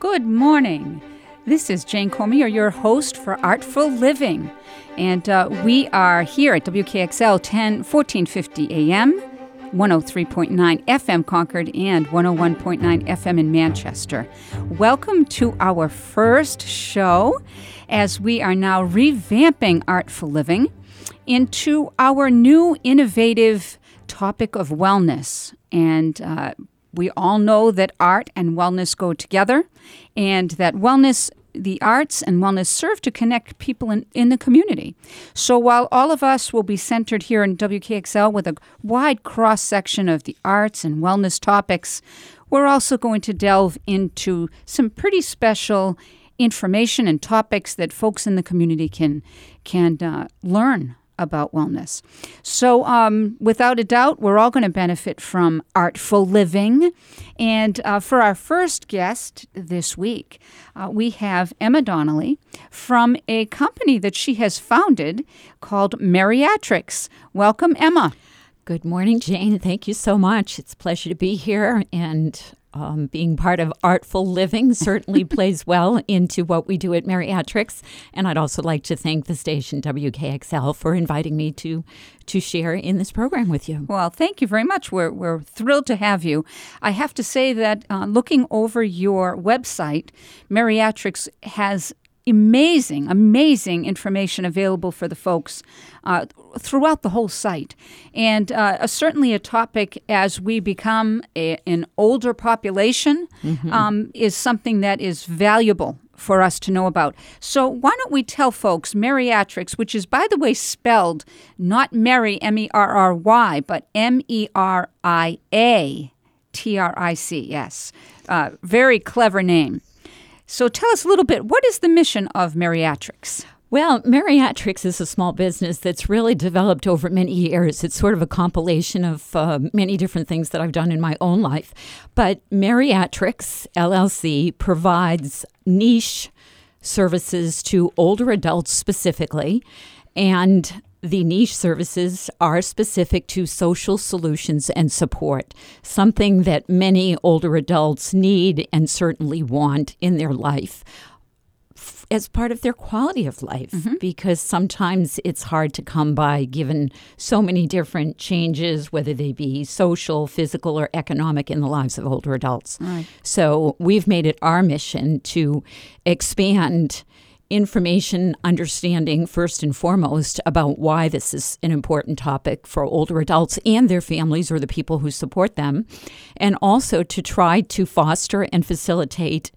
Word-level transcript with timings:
Good 0.00 0.24
morning. 0.24 1.02
This 1.44 1.68
is 1.68 1.84
Jane 1.84 2.08
Cormier, 2.08 2.46
your 2.46 2.70
host 2.70 3.18
for 3.18 3.38
Artful 3.44 3.90
Living. 3.90 4.50
And 4.96 5.28
uh, 5.28 5.50
we 5.62 5.88
are 5.88 6.22
here 6.22 6.54
at 6.54 6.64
WKXL 6.64 7.38
10, 7.42 7.84
1450 7.84 8.92
AM, 8.94 9.20
103.9 9.72 10.84
FM 10.86 11.26
Concord, 11.26 11.76
and 11.76 12.06
101.9 12.06 12.80
FM 13.08 13.38
in 13.38 13.52
Manchester. 13.52 14.26
Welcome 14.70 15.26
to 15.26 15.54
our 15.60 15.90
first 15.90 16.66
show 16.66 17.38
as 17.90 18.18
we 18.18 18.40
are 18.40 18.54
now 18.54 18.82
revamping 18.82 19.82
Artful 19.86 20.30
Living 20.30 20.72
into 21.26 21.92
our 21.98 22.30
new 22.30 22.74
innovative 22.84 23.78
topic 24.06 24.56
of 24.56 24.70
wellness. 24.70 25.54
And 25.70 26.18
uh, 26.22 26.54
we 26.92 27.10
all 27.16 27.38
know 27.38 27.70
that 27.70 27.92
art 28.00 28.30
and 28.34 28.56
wellness 28.56 28.96
go 28.96 29.12
together, 29.12 29.64
and 30.16 30.52
that 30.52 30.74
wellness, 30.74 31.30
the 31.52 31.80
arts 31.82 32.22
and 32.22 32.42
wellness 32.42 32.66
serve 32.66 33.00
to 33.02 33.10
connect 33.10 33.58
people 33.58 33.90
in, 33.90 34.06
in 34.14 34.28
the 34.28 34.38
community. 34.38 34.94
So 35.34 35.58
while 35.58 35.88
all 35.90 36.10
of 36.10 36.22
us 36.22 36.52
will 36.52 36.62
be 36.62 36.76
centered 36.76 37.24
here 37.24 37.42
in 37.42 37.56
WKXL 37.56 38.32
with 38.32 38.46
a 38.46 38.56
wide 38.82 39.22
cross 39.22 39.62
section 39.62 40.08
of 40.08 40.24
the 40.24 40.36
arts 40.44 40.84
and 40.84 41.02
wellness 41.02 41.40
topics, 41.40 42.02
we're 42.48 42.66
also 42.66 42.98
going 42.98 43.20
to 43.22 43.32
delve 43.32 43.78
into 43.86 44.48
some 44.64 44.90
pretty 44.90 45.20
special 45.20 45.96
information 46.38 47.06
and 47.06 47.20
topics 47.20 47.74
that 47.74 47.92
folks 47.92 48.26
in 48.26 48.34
the 48.34 48.42
community 48.42 48.88
can 48.88 49.22
can 49.62 49.98
uh, 50.02 50.26
learn 50.42 50.96
about 51.20 51.52
wellness. 51.52 52.02
So, 52.42 52.84
um, 52.86 53.36
without 53.38 53.78
a 53.78 53.84
doubt, 53.84 54.20
we're 54.20 54.38
all 54.38 54.50
going 54.50 54.64
to 54.64 54.70
benefit 54.70 55.20
from 55.20 55.62
artful 55.76 56.26
living. 56.26 56.90
And 57.38 57.80
uh, 57.84 58.00
for 58.00 58.22
our 58.22 58.34
first 58.34 58.88
guest 58.88 59.46
this 59.52 59.96
week, 59.96 60.40
uh, 60.74 60.88
we 60.90 61.10
have 61.10 61.52
Emma 61.60 61.82
Donnelly 61.82 62.38
from 62.70 63.16
a 63.28 63.46
company 63.46 63.98
that 63.98 64.16
she 64.16 64.34
has 64.34 64.58
founded 64.58 65.24
called 65.60 65.98
Meriatrics. 66.00 67.08
Welcome, 67.32 67.76
Emma. 67.78 68.12
Good 68.64 68.84
morning, 68.84 69.20
Jane. 69.20 69.58
Thank 69.58 69.86
you 69.86 69.94
so 69.94 70.16
much. 70.16 70.58
It's 70.58 70.72
a 70.72 70.76
pleasure 70.76 71.08
to 71.08 71.14
be 71.14 71.34
here. 71.34 71.84
And 71.92 72.40
um, 72.74 73.06
being 73.06 73.36
part 73.36 73.60
of 73.60 73.72
artful 73.82 74.26
living 74.26 74.74
certainly 74.74 75.24
plays 75.24 75.66
well 75.66 76.00
into 76.06 76.44
what 76.44 76.66
we 76.66 76.76
do 76.78 76.94
at 76.94 77.04
Meriatrics. 77.04 77.82
And 78.12 78.28
I'd 78.28 78.36
also 78.36 78.62
like 78.62 78.82
to 78.84 78.96
thank 78.96 79.26
the 79.26 79.34
station 79.34 79.80
WKXL 79.80 80.74
for 80.76 80.94
inviting 80.94 81.36
me 81.36 81.52
to 81.52 81.84
to 82.26 82.38
share 82.38 82.74
in 82.74 82.96
this 82.96 83.10
program 83.10 83.48
with 83.48 83.68
you. 83.68 83.84
Well, 83.88 84.08
thank 84.08 84.40
you 84.40 84.46
very 84.46 84.62
much. 84.62 84.92
We're, 84.92 85.10
we're 85.10 85.40
thrilled 85.40 85.86
to 85.86 85.96
have 85.96 86.22
you. 86.22 86.44
I 86.80 86.90
have 86.90 87.12
to 87.14 87.24
say 87.24 87.52
that 87.54 87.84
uh, 87.90 88.04
looking 88.04 88.46
over 88.52 88.84
your 88.84 89.36
website, 89.36 90.10
Meriatrics 90.48 91.28
has 91.42 91.92
amazing, 92.28 93.08
amazing 93.08 93.84
information 93.84 94.44
available 94.44 94.92
for 94.92 95.08
the 95.08 95.16
folks 95.16 95.62
uh, 96.04 96.26
throughout 96.58 97.02
the 97.02 97.10
whole 97.10 97.28
site. 97.28 97.74
And 98.14 98.50
uh, 98.52 98.86
certainly 98.86 99.32
a 99.32 99.38
topic 99.38 100.02
as 100.08 100.40
we 100.40 100.60
become 100.60 101.22
a, 101.36 101.58
an 101.66 101.86
older 101.96 102.34
population 102.34 103.28
mm-hmm. 103.42 103.72
um, 103.72 104.10
is 104.14 104.34
something 104.34 104.80
that 104.80 105.00
is 105.00 105.24
valuable 105.24 105.98
for 106.20 106.42
us 106.42 106.60
to 106.60 106.70
know 106.70 106.86
about. 106.86 107.14
So 107.40 107.66
why 107.66 107.92
don't 107.96 108.12
we 108.12 108.22
tell 108.22 108.50
folks 108.50 108.92
Meriatrics, 108.92 109.72
which 109.72 109.94
is, 109.94 110.04
by 110.04 110.26
the 110.30 110.36
way, 110.36 110.52
spelled 110.52 111.24
not 111.58 111.92
Mary, 111.92 112.40
M 112.42 112.58
E 112.58 112.68
R 112.74 112.90
R 112.94 113.14
Y, 113.14 113.60
but 113.60 113.88
M 113.94 114.20
E 114.28 114.48
R 114.54 114.90
I 115.02 115.38
A 115.52 116.12
T 116.52 116.78
R 116.78 116.94
I 116.96 117.14
C 117.14 117.54
S. 117.54 117.92
Uh, 118.28 118.50
very 118.62 119.00
clever 119.00 119.42
name. 119.42 119.80
So 120.46 120.68
tell 120.68 120.90
us 120.90 121.04
a 121.04 121.08
little 121.08 121.24
bit 121.24 121.46
what 121.46 121.64
is 121.64 121.78
the 121.78 121.88
mission 121.88 122.26
of 122.28 122.54
Meriatrics? 122.54 123.46
Well, 123.72 124.00
Meriatrics 124.02 124.84
is 124.84 125.00
a 125.00 125.06
small 125.06 125.32
business 125.32 125.78
that's 125.78 126.08
really 126.08 126.34
developed 126.34 126.88
over 126.88 127.08
many 127.08 127.32
years. 127.32 127.84
It's 127.84 127.94
sort 127.94 128.14
of 128.14 128.22
a 128.22 128.26
compilation 128.26 129.04
of 129.04 129.36
uh, 129.36 129.60
many 129.72 129.96
different 129.96 130.26
things 130.26 130.48
that 130.48 130.60
I've 130.60 130.72
done 130.72 130.90
in 130.90 131.00
my 131.00 131.16
own 131.20 131.40
life. 131.40 131.72
But 132.16 132.40
Meriatrics 132.50 133.68
LLC 133.76 134.58
provides 134.58 135.46
niche 135.64 136.30
services 136.82 137.62
to 137.64 137.92
older 137.96 138.32
adults 138.32 138.72
specifically. 138.72 139.62
And 140.16 140.82
the 141.00 141.22
niche 141.22 141.56
services 141.56 142.28
are 142.40 142.60
specific 142.60 143.28
to 143.28 143.46
social 143.46 143.98
solutions 143.98 144.68
and 144.70 144.90
support, 144.90 145.54
something 145.82 146.42
that 146.42 146.68
many 146.68 147.16
older 147.22 147.54
adults 147.54 148.12
need 148.12 148.66
and 148.72 148.90
certainly 148.90 149.44
want 149.44 149.94
in 150.00 150.18
their 150.18 150.34
life 150.34 150.84
as 152.10 152.28
part 152.28 152.50
of 152.50 152.62
their 152.62 152.72
quality 152.72 153.26
of 153.26 153.42
life 153.42 153.70
mm-hmm. 153.70 153.94
because 154.00 154.40
sometimes 154.40 155.20
it's 155.24 155.44
hard 155.44 155.72
to 155.74 155.82
come 155.82 156.14
by 156.14 156.44
given 156.44 156.90
so 157.16 157.40
many 157.40 157.66
different 157.66 158.18
changes, 158.18 158.92
whether 158.92 159.14
they 159.14 159.32
be 159.32 159.64
social, 159.64 160.26
physical, 160.26 160.78
or 160.78 160.90
economic 160.92 161.50
in 161.50 161.60
the 161.60 161.68
lives 161.68 161.98
of 161.98 162.06
older 162.06 162.34
adults. 162.34 162.78
Right. 162.80 163.06
So 163.22 163.76
we've 163.78 164.06
made 164.06 164.26
it 164.26 164.38
our 164.42 164.62
mission 164.62 165.20
to 165.20 165.62
expand 166.04 167.04
information 167.50 168.36
understanding 168.44 169.26
first 169.26 169.62
and 169.62 169.76
foremost 169.76 170.40
about 170.46 170.78
why 170.78 171.08
this 171.08 171.34
is 171.34 171.58
an 171.64 171.72
important 171.72 172.16
topic 172.16 172.64
for 172.64 172.84
older 172.84 173.18
adults 173.20 173.58
and 173.66 173.88
their 173.88 174.00
families 174.00 174.52
or 174.52 174.60
the 174.60 174.68
people 174.68 175.00
who 175.00 175.10
support 175.10 175.56
them 175.56 175.84
and 176.36 176.56
also 176.62 177.02
to 177.02 177.20
try 177.20 177.60
to 177.60 177.84
foster 177.84 178.46
and 178.52 178.64
facilitate 178.64 179.50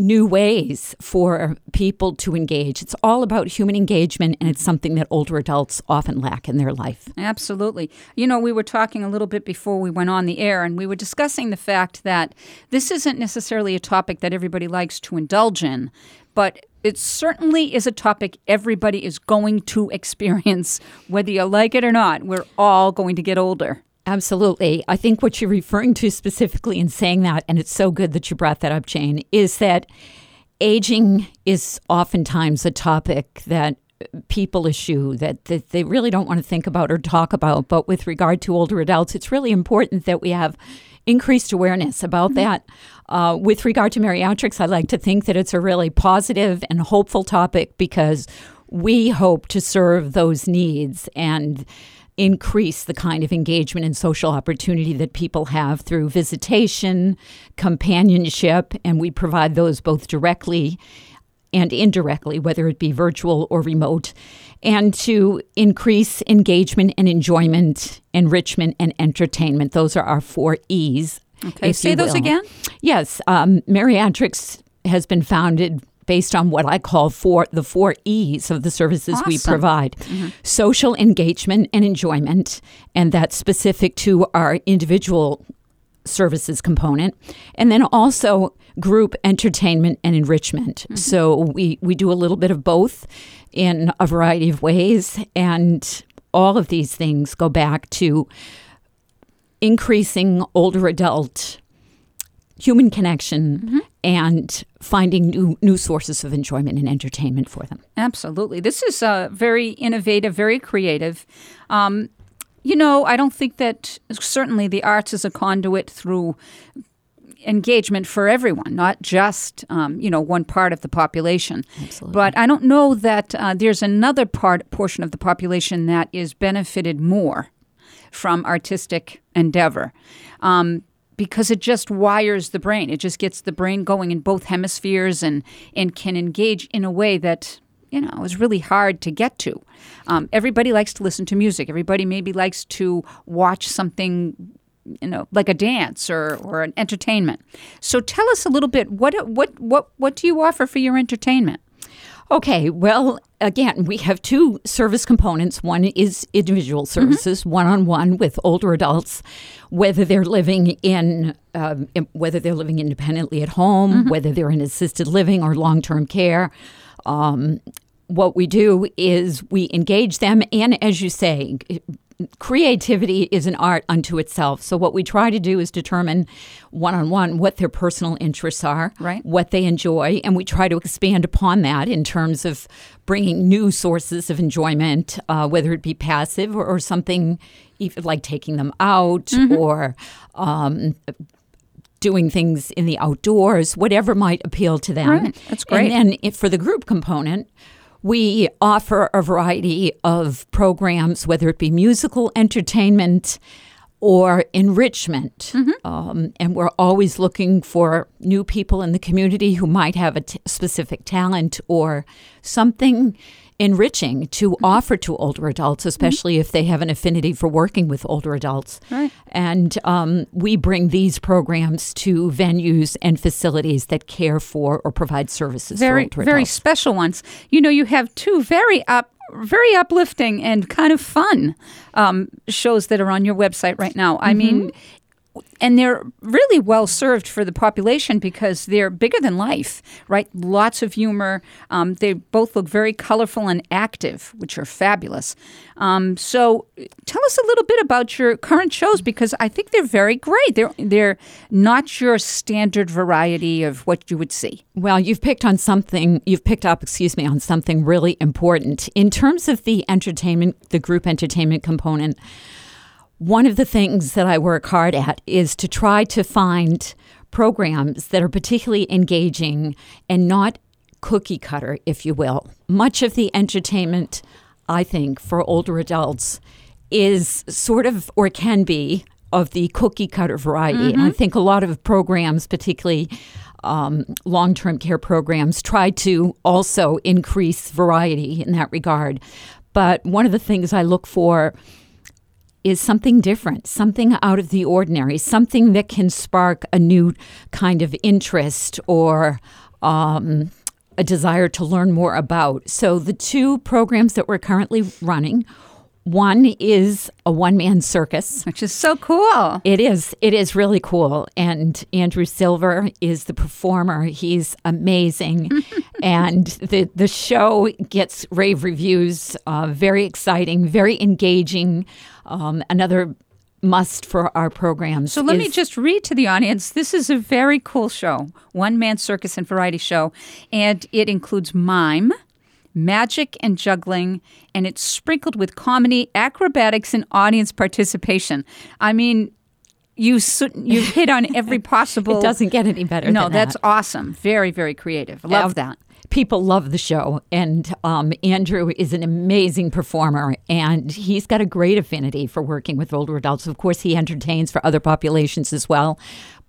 new 0.00 0.26
ways 0.26 0.96
for 1.00 1.56
people 1.72 2.14
to 2.16 2.34
engage. 2.34 2.82
It's 2.82 2.94
all 3.02 3.22
about 3.22 3.48
human 3.48 3.76
engagement, 3.76 4.36
and 4.40 4.48
it's 4.48 4.62
something 4.62 4.94
that 4.96 5.06
older 5.10 5.36
adults 5.36 5.82
often 5.88 6.20
lack 6.20 6.48
in 6.48 6.56
their 6.56 6.72
life. 6.72 7.08
Absolutely. 7.16 7.90
You 8.16 8.26
know, 8.26 8.38
we 8.38 8.52
were 8.52 8.62
talking 8.62 9.04
a 9.04 9.08
little 9.08 9.26
bit 9.26 9.44
before 9.44 9.80
we 9.80 9.90
went 9.90 10.10
on 10.10 10.26
the 10.26 10.38
air, 10.38 10.64
and 10.64 10.76
we 10.76 10.86
were 10.86 10.96
discussing 10.96 11.50
the 11.50 11.56
fact 11.56 12.02
that 12.04 12.34
this 12.70 12.90
isn't 12.90 13.18
necessarily 13.18 13.74
a 13.74 13.80
topic 13.80 14.20
that 14.20 14.32
everybody 14.32 14.66
likes 14.66 14.98
to 15.00 15.16
indulge 15.16 15.62
in, 15.62 15.90
but 16.34 16.66
it 16.82 16.96
certainly 16.96 17.74
is 17.74 17.86
a 17.86 17.92
topic 17.92 18.38
everybody 18.48 19.04
is 19.04 19.18
going 19.18 19.60
to 19.60 19.90
experience, 19.92 20.80
whether 21.08 21.30
you 21.30 21.44
like 21.44 21.74
it 21.74 21.84
or 21.84 21.92
not. 21.92 22.22
We're 22.22 22.46
all 22.56 22.92
going 22.92 23.16
to 23.16 23.22
get 23.22 23.38
older. 23.38 23.82
Absolutely. 24.10 24.82
I 24.88 24.96
think 24.96 25.22
what 25.22 25.40
you're 25.40 25.48
referring 25.48 25.94
to 25.94 26.10
specifically 26.10 26.80
in 26.80 26.88
saying 26.88 27.22
that, 27.22 27.44
and 27.46 27.60
it's 27.60 27.72
so 27.72 27.92
good 27.92 28.12
that 28.12 28.28
you 28.28 28.36
brought 28.36 28.58
that 28.58 28.72
up, 28.72 28.84
Jane, 28.84 29.22
is 29.30 29.58
that 29.58 29.86
aging 30.60 31.28
is 31.46 31.80
oftentimes 31.88 32.66
a 32.66 32.72
topic 32.72 33.42
that 33.46 33.76
people 34.26 34.66
issue 34.66 35.14
that, 35.18 35.44
that 35.44 35.70
they 35.70 35.84
really 35.84 36.10
don't 36.10 36.26
want 36.26 36.38
to 36.38 36.42
think 36.42 36.66
about 36.66 36.90
or 36.90 36.98
talk 36.98 37.32
about. 37.32 37.68
But 37.68 37.86
with 37.86 38.08
regard 38.08 38.40
to 38.42 38.54
older 38.56 38.80
adults, 38.80 39.14
it's 39.14 39.30
really 39.30 39.52
important 39.52 40.06
that 40.06 40.20
we 40.20 40.30
have 40.30 40.56
increased 41.06 41.52
awareness 41.52 42.02
about 42.02 42.30
mm-hmm. 42.30 42.40
that. 42.40 42.66
Uh, 43.08 43.36
with 43.40 43.64
regard 43.64 43.92
to 43.92 44.00
Meriatrics, 44.00 44.60
I 44.60 44.66
like 44.66 44.88
to 44.88 44.98
think 44.98 45.26
that 45.26 45.36
it's 45.36 45.54
a 45.54 45.60
really 45.60 45.88
positive 45.88 46.64
and 46.68 46.80
hopeful 46.80 47.22
topic 47.22 47.78
because 47.78 48.26
we 48.66 49.10
hope 49.10 49.46
to 49.48 49.60
serve 49.60 50.14
those 50.14 50.48
needs 50.48 51.08
and 51.14 51.64
increase 52.20 52.84
the 52.84 52.92
kind 52.92 53.24
of 53.24 53.32
engagement 53.32 53.86
and 53.86 53.96
social 53.96 54.30
opportunity 54.30 54.92
that 54.92 55.14
people 55.14 55.46
have 55.46 55.80
through 55.80 56.10
visitation, 56.10 57.16
companionship, 57.56 58.74
and 58.84 59.00
we 59.00 59.10
provide 59.10 59.54
those 59.54 59.80
both 59.80 60.06
directly 60.06 60.78
and 61.50 61.72
indirectly, 61.72 62.38
whether 62.38 62.68
it 62.68 62.78
be 62.78 62.92
virtual 62.92 63.46
or 63.48 63.62
remote, 63.62 64.12
and 64.62 64.92
to 64.92 65.40
increase 65.56 66.22
engagement 66.26 66.92
and 66.98 67.08
enjoyment, 67.08 68.02
enrichment, 68.12 68.76
and 68.78 68.94
entertainment. 68.98 69.72
Those 69.72 69.96
are 69.96 70.04
our 70.04 70.20
four 70.20 70.58
E's. 70.68 71.20
Okay, 71.42 71.72
say 71.72 71.94
those 71.94 72.14
again. 72.14 72.42
Yes, 72.82 73.22
um, 73.26 73.62
Meriatrics 73.62 74.62
has 74.84 75.06
been 75.06 75.22
founded 75.22 75.82
based 76.10 76.34
on 76.34 76.50
what 76.50 76.66
I 76.66 76.80
call 76.80 77.08
four 77.08 77.46
the 77.52 77.62
four 77.62 77.94
E's 78.04 78.50
of 78.50 78.64
the 78.64 78.70
services 78.72 79.14
awesome. 79.14 79.28
we 79.28 79.38
provide. 79.38 79.92
Mm-hmm. 79.92 80.30
Social 80.42 80.96
engagement 80.96 81.70
and 81.72 81.84
enjoyment, 81.84 82.60
and 82.96 83.12
that's 83.12 83.36
specific 83.36 83.94
to 84.06 84.26
our 84.34 84.56
individual 84.66 85.46
services 86.04 86.60
component. 86.60 87.14
And 87.54 87.70
then 87.70 87.84
also 87.92 88.54
group 88.80 89.14
entertainment 89.22 90.00
and 90.02 90.16
enrichment. 90.16 90.78
Mm-hmm. 90.82 90.96
So 90.96 91.36
we, 91.54 91.78
we 91.80 91.94
do 91.94 92.10
a 92.10 92.18
little 92.22 92.36
bit 92.36 92.50
of 92.50 92.64
both 92.64 93.06
in 93.52 93.92
a 94.00 94.06
variety 94.08 94.50
of 94.50 94.62
ways. 94.62 95.24
And 95.36 96.04
all 96.34 96.58
of 96.58 96.66
these 96.66 96.92
things 96.92 97.36
go 97.36 97.48
back 97.48 97.88
to 97.90 98.26
increasing 99.60 100.44
older 100.56 100.88
adult 100.88 101.60
human 102.58 102.90
connection 102.90 103.58
mm-hmm. 103.58 103.78
And 104.02 104.64
finding 104.80 105.30
new 105.30 105.58
new 105.62 105.76
sources 105.76 106.24
of 106.24 106.32
enjoyment 106.32 106.78
and 106.78 106.88
entertainment 106.88 107.48
for 107.48 107.64
them. 107.64 107.80
Absolutely, 107.96 108.60
this 108.60 108.82
is 108.82 109.02
uh, 109.02 109.28
very 109.32 109.70
innovative, 109.70 110.34
very 110.34 110.58
creative. 110.58 111.26
Um, 111.68 112.08
you 112.62 112.76
know, 112.76 113.04
I 113.04 113.16
don't 113.16 113.32
think 113.32 113.56
that 113.56 113.98
certainly 114.12 114.68
the 114.68 114.82
arts 114.84 115.14
is 115.14 115.24
a 115.24 115.30
conduit 115.30 115.88
through 115.88 116.36
engagement 117.46 118.06
for 118.06 118.28
everyone, 118.28 118.74
not 118.74 119.00
just 119.02 119.64
um, 119.70 120.00
you 120.00 120.10
know 120.10 120.20
one 120.20 120.44
part 120.44 120.72
of 120.72 120.80
the 120.80 120.88
population. 120.88 121.64
Absolutely. 121.82 122.14
But 122.14 122.36
I 122.36 122.46
don't 122.46 122.64
know 122.64 122.94
that 122.94 123.34
uh, 123.34 123.54
there's 123.54 123.82
another 123.82 124.26
part 124.26 124.70
portion 124.70 125.04
of 125.04 125.10
the 125.10 125.18
population 125.18 125.86
that 125.86 126.08
is 126.12 126.34
benefited 126.34 127.00
more 127.00 127.48
from 128.10 128.44
artistic 128.44 129.22
endeavor. 129.34 129.92
Um, 130.40 130.82
because 131.20 131.50
it 131.50 131.60
just 131.60 131.90
wires 131.90 132.48
the 132.48 132.58
brain. 132.58 132.88
It 132.88 132.96
just 132.96 133.18
gets 133.18 133.42
the 133.42 133.52
brain 133.52 133.84
going 133.84 134.10
in 134.10 134.20
both 134.20 134.44
hemispheres 134.44 135.22
and, 135.22 135.42
and 135.76 135.94
can 135.94 136.16
engage 136.16 136.64
in 136.68 136.82
a 136.82 136.90
way 136.90 137.18
that 137.18 137.60
you 137.90 138.00
know 138.00 138.24
is 138.24 138.40
really 138.40 138.60
hard 138.60 139.02
to 139.02 139.10
get 139.10 139.38
to. 139.40 139.60
Um, 140.06 140.30
everybody 140.32 140.72
likes 140.72 140.94
to 140.94 141.02
listen 141.02 141.26
to 141.26 141.36
music. 141.36 141.68
Everybody 141.68 142.06
maybe 142.06 142.32
likes 142.32 142.64
to 142.76 143.04
watch 143.26 143.68
something 143.68 144.34
you 145.02 145.08
know 145.08 145.28
like 145.30 145.50
a 145.50 145.52
dance 145.54 146.08
or, 146.08 146.36
or 146.36 146.62
an 146.62 146.72
entertainment. 146.78 147.42
So 147.80 148.00
tell 148.00 148.26
us 148.30 148.46
a 148.46 148.48
little 148.48 148.70
bit 148.70 148.90
what 148.90 149.28
what 149.28 149.60
what 149.60 149.90
what 149.98 150.16
do 150.16 150.26
you 150.26 150.40
offer 150.40 150.66
for 150.66 150.78
your 150.78 150.96
entertainment? 150.96 151.60
Okay, 152.32 152.70
well, 152.70 153.18
again, 153.40 153.84
we 153.86 153.96
have 153.96 154.22
two 154.22 154.60
service 154.64 155.04
components. 155.04 155.64
One 155.64 155.84
is 155.84 156.26
individual 156.32 156.86
services, 156.86 157.44
one 157.44 157.66
on 157.66 157.86
one 157.86 158.18
with 158.18 158.38
older 158.44 158.72
adults, 158.72 159.22
whether 159.70 160.04
they're 160.04 160.24
living 160.24 160.68
in, 160.82 161.34
um, 161.54 161.88
in- 161.96 162.06
whether 162.12 162.38
they're 162.38 162.54
living 162.54 162.78
independently 162.78 163.42
at 163.42 163.48
home, 163.50 164.08
whether 164.08 164.30
they're 164.30 164.50
in 164.50 164.60
assisted 164.60 165.08
living 165.08 165.42
or 165.42 165.56
long 165.56 165.82
term 165.82 166.06
care. 166.06 166.52
Um, 167.04 167.60
what 168.10 168.34
we 168.36 168.46
do 168.46 168.86
is 168.96 169.42
we 169.50 169.68
engage 169.72 170.18
them, 170.18 170.42
and 170.52 170.82
as 170.82 171.00
you 171.00 171.10
say, 171.10 171.58
creativity 172.38 173.22
is 173.32 173.46
an 173.46 173.54
art 173.54 173.84
unto 173.88 174.18
itself. 174.18 174.60
So 174.62 174.76
what 174.76 174.92
we 174.92 175.02
try 175.02 175.30
to 175.30 175.40
do 175.40 175.58
is 175.58 175.70
determine 175.70 176.26
one 176.70 176.94
on 176.94 177.08
one 177.08 177.38
what 177.38 177.56
their 177.56 177.68
personal 177.70 178.18
interests 178.20 178.62
are, 178.62 178.92
Right. 179.00 179.24
what 179.24 179.50
they 179.52 179.64
enjoy, 179.64 180.20
and 180.22 180.36
we 180.36 180.44
try 180.44 180.68
to 180.68 180.76
expand 180.76 181.24
upon 181.24 181.62
that 181.62 181.88
in 181.88 182.04
terms 182.04 182.44
of 182.44 182.68
bringing 183.06 183.48
new 183.48 183.70
sources 183.70 184.28
of 184.28 184.38
enjoyment, 184.38 185.18
uh, 185.30 185.48
whether 185.48 185.72
it 185.72 185.80
be 185.82 185.94
passive 185.94 186.54
or, 186.54 186.66
or 186.66 186.78
something 186.78 187.38
even 187.78 188.04
like 188.04 188.22
taking 188.22 188.56
them 188.56 188.72
out 188.80 189.32
or. 189.50 189.94
Um, 190.34 190.94
Doing 192.00 192.30
things 192.30 192.70
in 192.70 192.86
the 192.86 192.98
outdoors, 192.98 193.76
whatever 193.76 194.14
might 194.14 194.40
appeal 194.42 194.78
to 194.78 194.94
them. 194.94 195.10
Right. 195.10 195.42
That's 195.50 195.64
great. 195.64 195.92
And 195.92 196.12
then 196.12 196.18
if, 196.22 196.34
for 196.34 196.48
the 196.48 196.56
group 196.56 196.86
component, 196.86 197.46
we 198.02 198.48
offer 198.60 199.10
a 199.12 199.22
variety 199.22 199.92
of 200.04 200.50
programs, 200.50 201.26
whether 201.26 201.48
it 201.48 201.58
be 201.58 201.70
musical 201.70 202.32
entertainment 202.34 203.38
or 204.00 204.44
enrichment. 204.54 205.52
Um, 205.84 206.32
and 206.40 206.54
we're 206.54 206.70
always 206.78 207.18
looking 207.18 207.60
for 207.60 208.08
new 208.18 208.44
people 208.44 208.82
in 208.82 208.92
the 208.92 208.98
community 208.98 209.54
who 209.54 209.66
might 209.66 209.94
have 209.94 210.16
a 210.16 210.22
t- 210.22 210.40
specific 210.46 211.04
talent 211.04 211.60
or 211.68 212.06
something 212.40 213.16
enriching 213.60 214.26
to 214.28 214.56
offer 214.62 214.96
to 214.96 215.14
older 215.18 215.46
adults, 215.46 215.84
especially 215.84 216.38
if 216.38 216.50
they 216.50 216.64
have 216.64 216.80
an 216.80 216.88
affinity 216.88 217.34
for 217.34 217.46
working 217.46 217.88
with 217.88 218.06
older 218.08 218.34
adults. 218.34 218.80
Right. 218.90 219.12
And 219.28 219.78
um, 219.84 220.26
we 220.32 220.56
bring 220.56 220.88
these 220.88 221.18
programs 221.18 221.92
to 221.94 222.30
venues 222.30 222.96
and 223.02 223.20
facilities 223.20 223.86
that 223.86 224.06
care 224.06 224.40
for 224.40 224.80
or 224.82 224.90
provide 224.90 225.28
services 225.28 225.78
very 225.78 226.08
for 226.08 226.22
older 226.22 226.24
very 226.24 226.42
adults. 226.42 226.52
special 226.52 226.94
ones. 226.94 227.22
You 227.50 227.60
know, 227.60 227.68
you 227.68 227.84
have 227.84 228.12
two 228.14 228.42
very 228.42 228.84
up 228.88 229.12
very 229.32 229.76
uplifting 229.76 230.42
and 230.42 230.68
kind 230.68 230.92
of 230.92 231.00
fun 231.00 231.54
um, 231.94 232.28
shows 232.48 232.88
that 232.88 233.00
are 233.00 233.12
on 233.12 233.24
your 233.24 233.36
website 233.36 233.78
right 233.78 233.94
now. 233.94 234.18
I 234.20 234.34
mean, 234.34 234.72
and 235.60 235.78
they're 235.78 236.02
really 236.20 236.58
well 236.58 236.86
served 236.86 237.28
for 237.28 237.44
the 237.44 237.52
population 237.52 238.18
because 238.18 238.66
they're 238.66 238.90
bigger 238.90 239.18
than 239.20 239.36
life, 239.36 239.82
right? 240.08 240.28
Lots 240.34 240.82
of 240.82 240.94
humor. 240.94 241.42
Um, 241.70 241.94
they 241.94 242.14
both 242.14 242.56
look 242.56 242.68
very 242.68 242.92
colorful 242.92 243.48
and 243.48 243.66
active, 243.70 244.34
which 244.38 244.58
are 244.58 244.64
fabulous. 244.64 245.36
Um, 245.76 246.16
so, 246.16 246.66
tell 247.06 247.24
us 247.24 247.38
a 247.38 247.46
little 247.46 247.64
bit 247.64 247.80
about 247.80 248.18
your 248.18 248.36
current 248.36 248.72
shows 248.72 249.00
because 249.00 249.34
I 249.40 249.48
think 249.48 249.70
they're 249.70 249.84
very 249.84 250.16
great. 250.16 250.54
They're 250.54 250.74
they're 250.78 251.16
not 251.50 252.00
your 252.00 252.18
standard 252.18 252.90
variety 252.90 253.62
of 253.62 253.86
what 253.86 254.10
you 254.10 254.18
would 254.18 254.32
see. 254.32 254.64
Well, 254.74 254.98
you've 254.98 255.20
picked 255.20 255.44
on 255.44 255.58
something, 255.58 256.22
you've 256.26 256.44
picked 256.44 256.66
up, 256.66 256.82
excuse 256.82 257.16
me, 257.16 257.26
on 257.26 257.40
something 257.40 257.84
really 257.84 258.16
important. 258.20 258.88
In 258.94 259.10
terms 259.10 259.48
of 259.48 259.64
the 259.64 259.84
entertainment, 259.88 260.70
the 260.70 260.78
group 260.78 261.06
entertainment 261.06 261.62
component, 261.62 262.18
one 263.20 263.44
of 263.44 263.56
the 263.56 263.66
things 263.66 264.14
that 264.14 264.26
I 264.26 264.38
work 264.38 264.64
hard 264.64 264.94
at 264.94 265.20
is 265.26 265.54
to 265.56 265.68
try 265.68 266.04
to 266.04 266.24
find 266.24 266.94
programs 267.30 268.08
that 268.08 268.22
are 268.22 268.30
particularly 268.30 268.90
engaging 268.90 269.76
and 270.08 270.26
not 270.26 270.58
cookie 271.02 271.36
cutter, 271.36 271.78
if 271.84 272.06
you 272.06 272.14
will. 272.14 272.46
Much 272.66 273.02
of 273.02 273.16
the 273.16 273.30
entertainment, 273.36 274.22
I 274.70 274.84
think, 274.84 275.20
for 275.20 275.42
older 275.42 275.78
adults 275.78 276.40
is 276.90 277.44
sort 277.46 277.84
of, 277.84 278.10
or 278.16 278.30
can 278.30 278.64
be, 278.64 279.04
of 279.34 279.50
the 279.50 279.68
cookie 279.68 280.08
cutter 280.08 280.38
variety. 280.38 280.90
And 280.90 281.02
I 281.02 281.10
think 281.10 281.34
a 281.34 281.40
lot 281.40 281.62
of 281.62 281.84
programs, 281.84 282.46
particularly 282.46 283.10
um, 283.64 284.06
long 284.24 284.54
term 284.54 284.78
care 284.78 284.98
programs, 284.98 285.60
try 285.60 285.90
to 285.90 286.34
also 286.42 286.96
increase 287.04 287.70
variety 287.70 288.40
in 288.40 288.52
that 288.52 288.72
regard. 288.72 289.20
But 289.74 290.04
one 290.06 290.24
of 290.24 290.32
the 290.32 290.38
things 290.38 290.72
I 290.72 290.82
look 290.82 291.06
for 291.06 291.52
is 292.62 292.80
something 292.80 293.20
different, 293.20 293.66
something 293.66 294.16
out 294.22 294.38
of 294.38 294.50
the 294.50 294.64
ordinary, 294.64 295.18
something 295.18 295.72
that 295.72 295.88
can 295.88 296.10
spark 296.10 296.64
a 296.72 296.78
new 296.78 297.14
kind 297.50 297.82
of 297.82 297.94
interest 298.02 298.78
or 298.86 299.40
um, 299.82 300.50
a 300.98 301.04
desire 301.04 301.48
to 301.48 301.64
learn 301.64 301.92
more 301.92 302.14
about. 302.14 302.68
So, 302.68 302.98
the 302.98 303.12
two 303.12 303.58
programs 303.58 304.14
that 304.14 304.28
we're 304.28 304.38
currently 304.38 304.82
running 305.00 305.44
one 306.04 306.46
is 306.58 307.10
a 307.26 307.32
one 307.32 307.56
man 307.56 307.80
circus. 307.80 308.44
Which 308.44 308.62
is 308.62 308.72
so 308.72 308.96
cool. 308.96 309.60
It 309.64 309.80
is. 309.80 310.14
It 310.20 310.34
is 310.34 310.54
really 310.54 310.80
cool. 310.80 311.28
And 311.36 311.84
Andrew 311.92 312.24
Silver 312.24 312.88
is 313.00 313.24
the 313.24 313.34
performer. 313.34 314.04
He's 314.04 314.56
amazing. 314.64 315.50
and 316.02 316.46
the, 316.46 316.88
the 316.94 317.08
show 317.08 317.68
gets 317.88 318.26
rave 318.30 318.64
reviews. 318.64 319.36
Uh, 319.46 319.68
very 319.68 320.04
exciting, 320.04 320.66
very 320.66 321.00
engaging. 321.00 321.84
Um, 322.24 322.62
another 322.70 323.14
must 323.62 324.06
for 324.06 324.36
our 324.36 324.50
programs. 324.50 325.12
So 325.12 325.22
let 325.22 325.36
me 325.36 325.48
just 325.48 325.76
read 325.76 326.04
to 326.04 326.14
the 326.14 326.26
audience. 326.26 326.70
This 326.70 326.94
is 326.94 327.10
a 327.10 327.18
very 327.18 327.60
cool 327.60 327.88
show, 327.88 328.28
one 328.52 328.78
man 328.78 328.96
circus 328.96 329.36
and 329.36 329.46
variety 329.46 329.78
show, 329.78 330.12
and 330.52 330.86
it 330.92 331.08
includes 331.08 331.54
mime, 331.54 332.12
magic, 332.74 333.36
and 333.40 333.56
juggling, 333.58 334.20
and 334.54 334.66
it's 334.66 334.82
sprinkled 334.82 335.36
with 335.36 335.54
comedy, 335.56 336.10
acrobatics, 336.14 336.94
and 336.94 337.04
audience 337.12 337.52
participation. 337.52 338.44
I 338.80 338.92
mean, 338.92 339.32
you 339.96 340.18
you 340.54 340.80
hit 340.96 341.10
on 341.10 341.34
every 341.36 341.58
possible. 341.58 342.18
It 342.18 342.22
doesn't 342.22 342.48
get 342.48 342.66
any 342.66 342.84
better. 342.84 343.10
No, 343.10 343.28
that's 343.28 343.54
that. 343.54 343.60
awesome. 343.66 344.12
Very 344.14 344.50
very 344.50 344.74
creative. 344.74 345.22
Love 345.24 345.50
Yeah. 345.56 345.64
that. 345.66 345.78
People 346.08 346.42
love 346.42 346.72
the 346.72 346.78
show, 346.78 347.20
and 347.30 347.72
um, 347.84 348.12
Andrew 348.24 348.72
is 348.76 348.92
an 348.92 349.04
amazing 349.04 349.70
performer, 349.70 350.34
and 350.48 350.90
he's 350.90 351.24
got 351.24 351.40
a 351.40 351.46
great 351.46 351.78
affinity 351.78 352.26
for 352.26 352.42
working 352.42 352.76
with 352.76 352.92
older 352.92 353.16
adults. 353.16 353.46
Of 353.46 353.58
course, 353.58 353.82
he 353.82 353.94
entertains 353.94 354.50
for 354.50 354.64
other 354.66 354.80
populations 354.80 355.52
as 355.52 355.68
well, 355.68 356.00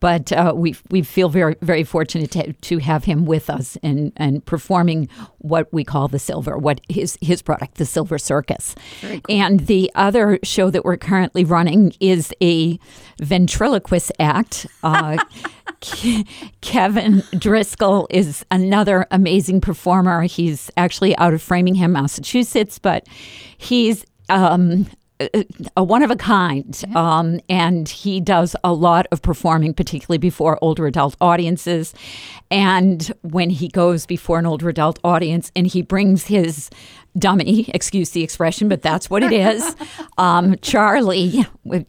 but 0.01 0.34
uh, 0.34 0.51
we 0.53 0.75
we 0.89 1.01
feel 1.03 1.29
very 1.29 1.55
very 1.62 1.86
fortunate 1.86 2.31
to, 2.31 2.51
to 2.51 2.79
have 2.79 3.05
him 3.05 3.25
with 3.25 3.50
us 3.50 3.77
and 3.81 4.12
and 4.17 4.43
performing 4.46 5.08
what 5.38 5.72
we 5.72 5.86
call 5.86 6.10
the 6.10 6.20
silver, 6.20 6.58
what 6.58 6.81
his 6.89 7.17
his 7.22 7.41
product, 7.41 7.75
the 7.75 7.86
Silver 7.86 8.17
Circus. 8.17 8.75
And 9.29 9.62
the 9.67 9.89
other 9.96 10.39
show 10.43 10.70
that 10.72 10.84
we're 10.84 10.98
currently 10.98 11.46
running 11.46 11.93
is 12.01 12.34
a 12.41 12.77
ventriloquist 13.20 14.12
act. 14.20 14.65
Uh, 14.84 15.24
Kevin 16.62 17.24
Driscoll 17.38 18.08
is 18.10 18.43
another 18.50 19.05
amazing 19.12 19.62
performer. 19.62 20.24
He's 20.24 20.72
actually 20.77 21.15
out 21.17 21.34
of 21.34 21.41
Framingham, 21.41 21.91
Massachusetts, 21.91 22.79
but 22.79 23.08
he's 23.58 24.03
um, 24.29 24.88
a- 25.33 25.45
a 25.77 25.83
one 25.83 26.03
of 26.03 26.11
a 26.11 26.15
kind, 26.15 26.81
um, 26.95 27.39
and 27.49 27.87
he 27.87 28.19
does 28.19 28.55
a 28.63 28.73
lot 28.73 29.07
of 29.11 29.21
performing, 29.21 29.73
particularly 29.73 30.17
before 30.17 30.57
older 30.61 30.87
adult 30.87 31.15
audiences. 31.21 31.93
And 32.49 33.11
when 33.21 33.49
he 33.49 33.67
goes 33.67 34.05
before 34.05 34.39
an 34.39 34.45
older 34.45 34.69
adult 34.69 34.99
audience, 35.03 35.51
and 35.55 35.67
he 35.67 35.81
brings 35.81 36.27
his 36.27 36.69
dummy, 37.17 37.69
excuse 37.73 38.11
the 38.11 38.23
expression, 38.23 38.69
but 38.69 38.81
that's 38.81 39.09
what 39.09 39.23
it 39.23 39.31
is. 39.31 39.75
um, 40.17 40.55
Charlie, 40.61 41.45
with 41.63 41.85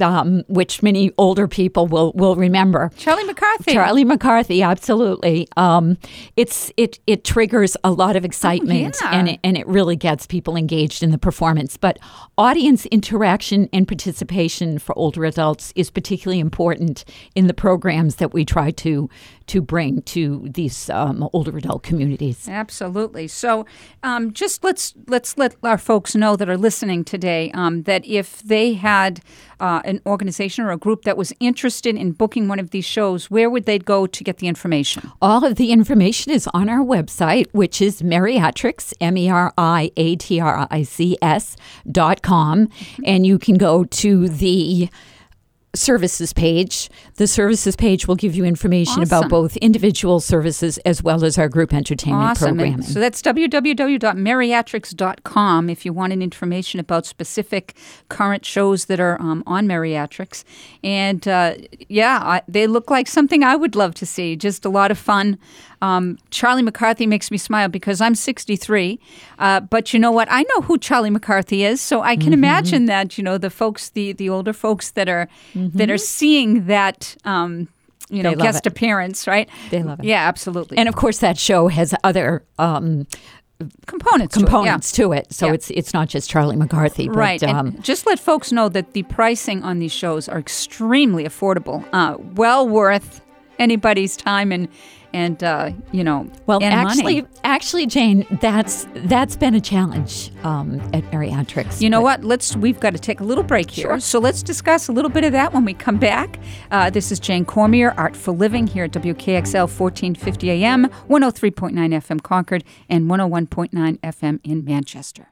um, 0.00 0.42
which 0.48 0.82
many 0.82 1.12
older 1.18 1.46
people 1.46 1.86
will 1.86 2.12
will 2.14 2.36
remember. 2.36 2.90
Charlie 2.96 3.24
McCarthy. 3.24 3.72
Charlie 3.72 4.04
McCarthy, 4.04 4.62
absolutely. 4.62 5.48
Um, 5.56 5.98
it's 6.36 6.72
it 6.76 6.98
it 7.06 7.24
triggers 7.24 7.76
a 7.84 7.90
lot 7.90 8.16
of 8.16 8.24
excitement, 8.24 8.96
yeah. 9.00 9.10
and 9.12 9.28
it, 9.28 9.40
and 9.44 9.56
it 9.56 9.66
really 9.66 9.96
gets 9.96 10.26
people 10.26 10.56
engaged 10.56 11.02
in 11.02 11.10
the 11.10 11.18
performance. 11.18 11.76
But 11.76 11.98
audience 12.36 12.86
interaction 12.86 13.68
and 13.72 13.86
participation 13.86 14.78
for 14.78 14.96
older 14.98 15.24
adults 15.24 15.72
is 15.76 15.90
particularly 15.90 16.40
important 16.40 17.04
in 17.34 17.46
the 17.46 17.54
programs 17.54 18.16
that 18.16 18.32
we 18.32 18.44
try 18.44 18.70
to 18.70 19.08
to 19.46 19.60
bring 19.60 20.00
to 20.02 20.48
these 20.48 20.88
um, 20.88 21.28
older 21.34 21.56
adult 21.56 21.82
communities. 21.82 22.48
Absolutely. 22.48 23.28
So, 23.28 23.66
um, 24.02 24.32
just 24.32 24.64
let's 24.64 24.94
let's 25.06 25.36
let 25.36 25.54
our 25.62 25.78
folks 25.78 26.14
know 26.14 26.34
that 26.36 26.48
are 26.48 26.56
listening 26.56 27.04
today 27.04 27.50
um, 27.52 27.82
that 27.82 28.04
if 28.06 28.42
they 28.42 28.72
had 28.72 29.20
uh, 29.60 29.82
an 29.84 30.00
organization 30.06 30.64
or 30.64 30.70
a 30.70 30.76
group 30.76 31.02
that 31.02 31.16
was 31.16 31.32
interested 31.40 31.96
in 31.96 32.12
booking 32.12 32.48
one 32.48 32.58
of 32.58 32.70
these 32.70 32.84
shows, 32.84 33.30
where 33.30 33.50
would 33.50 33.66
they 33.66 33.78
go 33.78 34.06
to 34.06 34.24
get 34.24 34.38
the 34.38 34.48
information? 34.48 35.12
All 35.20 35.44
of 35.44 35.56
the 35.56 35.70
information 35.70 36.32
is 36.32 36.48
on 36.54 36.68
our 36.68 36.84
website, 36.84 37.46
which 37.52 37.80
is 37.80 38.02
Meriatrics, 38.02 38.94
M 39.00 39.16
E 39.16 39.28
R 39.28 39.52
I 39.58 39.90
A 39.96 40.16
T 40.16 40.40
R 40.40 40.66
I 40.70 40.82
C 40.82 41.16
S 41.20 41.56
dot 41.90 42.22
com. 42.24 42.68
And 43.04 43.24
you 43.24 43.38
can 43.38 43.56
go 43.56 43.84
to 43.84 44.28
the 44.28 44.88
services 45.74 46.32
page. 46.32 46.88
The 47.16 47.26
services 47.26 47.74
page 47.76 48.06
will 48.06 48.14
give 48.14 48.36
you 48.36 48.44
information 48.44 49.02
Awesome. 49.02 49.18
about 49.18 49.28
both 49.28 49.56
individual 49.58 50.20
services 50.20 50.78
as 50.78 51.02
well 51.02 51.22
as 51.24 51.36
our 51.38 51.48
group 51.48 51.74
entertainment 51.74 52.30
Awesome. 52.30 52.60
And. 52.60 52.84
So 52.84 53.00
that's 53.00 53.20
www.meriatrics.com 53.22 55.70
if 55.70 55.84
you 55.84 55.92
wanted 55.92 56.22
information 56.22 56.80
about 56.80 57.06
specific 57.06 57.76
current 58.08 58.44
shows 58.44 58.86
that 58.86 59.00
are 59.00 59.20
um, 59.20 59.42
on 59.46 59.66
Meriatrics. 59.66 60.44
And 60.82 61.26
uh, 61.26 61.54
yeah, 61.88 62.20
I, 62.22 62.42
they 62.48 62.66
look 62.66 62.90
like 62.90 63.08
something 63.08 63.42
I 63.42 63.56
would 63.56 63.76
love 63.76 63.94
to 63.96 64.06
see. 64.06 64.36
Just 64.36 64.64
a 64.64 64.68
lot 64.68 64.90
of 64.90 64.98
fun. 64.98 65.38
Um, 65.84 66.18
Charlie 66.30 66.62
McCarthy 66.62 67.06
makes 67.06 67.30
me 67.30 67.38
smile 67.38 67.68
because 67.68 68.00
I'm 68.00 68.14
63. 68.14 68.98
Uh, 69.38 69.60
but 69.60 69.92
you 69.92 69.98
know 70.00 70.12
what? 70.18 70.28
I 70.30 70.42
know 70.50 70.60
who 70.66 70.78
Charlie 70.78 71.10
McCarthy 71.10 71.64
is, 71.64 71.80
so 71.80 72.00
I 72.00 72.14
can 72.16 72.24
Mm-hmm. 72.32 72.44
imagine 72.44 72.84
that 72.86 73.18
you 73.18 73.24
know 73.24 73.38
the 73.38 73.50
folks, 73.50 73.90
the 73.90 74.12
the 74.14 74.28
older 74.30 74.52
folks 74.52 74.92
that 74.92 75.08
are 75.08 75.26
that 75.54 75.88
are 75.90 75.98
seeing 75.98 76.66
that. 76.66 77.16
Um, 77.24 77.68
you 78.10 78.22
know, 78.22 78.32
Mm-hmm. 78.32 78.42
Guest 78.42 78.66
it. 78.66 78.72
appearance, 78.72 79.26
right? 79.26 79.48
They 79.70 79.82
love 79.82 79.98
it. 80.00 80.04
Yeah, 80.06 80.28
absolutely. 80.28 80.76
and 80.78 80.88
of 80.88 80.94
course, 80.94 81.18
that 81.20 81.36
show 81.38 81.68
has 81.68 81.94
other 82.04 82.42
um, 82.58 83.06
components, 83.86 84.34
to 84.36 84.40
it, 84.40 84.42
yeah. 84.42 84.46
components 84.50 84.92
to 84.92 85.12
it. 85.12 85.32
So 85.32 85.46
Yeah. 85.46 85.54
it's 85.54 85.70
it's 85.70 85.92
not 85.94 86.08
just 86.14 86.28
Charlie 86.30 86.56
McCarthy, 86.56 87.08
but 87.08 87.16
Right. 87.16 87.42
um, 87.42 87.76
just 87.80 88.06
let 88.06 88.18
folks 88.20 88.52
know 88.52 88.68
that 88.68 88.92
the 88.92 89.02
pricing 89.04 89.62
on 89.62 89.78
these 89.78 89.92
shows 89.92 90.28
are 90.28 90.38
extremely 90.38 91.24
affordable, 91.24 91.84
uh, 91.92 92.16
well 92.34 92.68
worth 92.68 93.20
anybody's 93.58 94.16
time 94.16 94.52
and 94.52 94.68
and 95.14 95.42
uh, 95.42 95.70
you 95.92 96.04
know 96.04 96.28
Well, 96.46 96.62
actually, 96.62 97.22
money. 97.22 97.26
actually, 97.44 97.86
Jane, 97.86 98.26
that's 98.42 98.86
that's 98.94 99.36
been 99.36 99.54
a 99.54 99.60
challenge 99.60 100.30
um, 100.42 100.80
at 100.92 101.04
Meriatrics. 101.10 101.80
You 101.80 101.88
know 101.88 102.02
what? 102.02 102.24
Let's. 102.24 102.54
We've 102.56 102.78
got 102.80 102.92
to 102.92 102.98
take 102.98 103.20
a 103.20 103.24
little 103.24 103.44
break 103.44 103.70
here, 103.70 103.88
Sure. 103.88 104.00
so 104.00 104.18
let's 104.18 104.42
discuss 104.42 104.88
a 104.88 104.92
little 104.92 105.10
bit 105.10 105.24
of 105.24 105.32
that 105.32 105.54
when 105.54 105.64
we 105.64 105.72
come 105.72 105.96
back. 105.98 106.38
Uh, 106.70 106.90
this 106.90 107.10
is 107.12 107.18
Jane 107.20 107.44
Cormier, 107.44 107.92
Artful 107.96 108.36
Living, 108.36 108.66
here 108.66 108.84
at 108.84 108.90
WKXL 108.92 109.68
1450 109.68 110.50
AM, 110.50 110.86
103.9 111.08 111.72
FM 111.72 112.22
Concord, 112.22 112.64
and 112.88 113.08
101.9 113.08 113.98
FM 114.00 114.40
in 114.44 114.64
Manchester. 114.64 115.28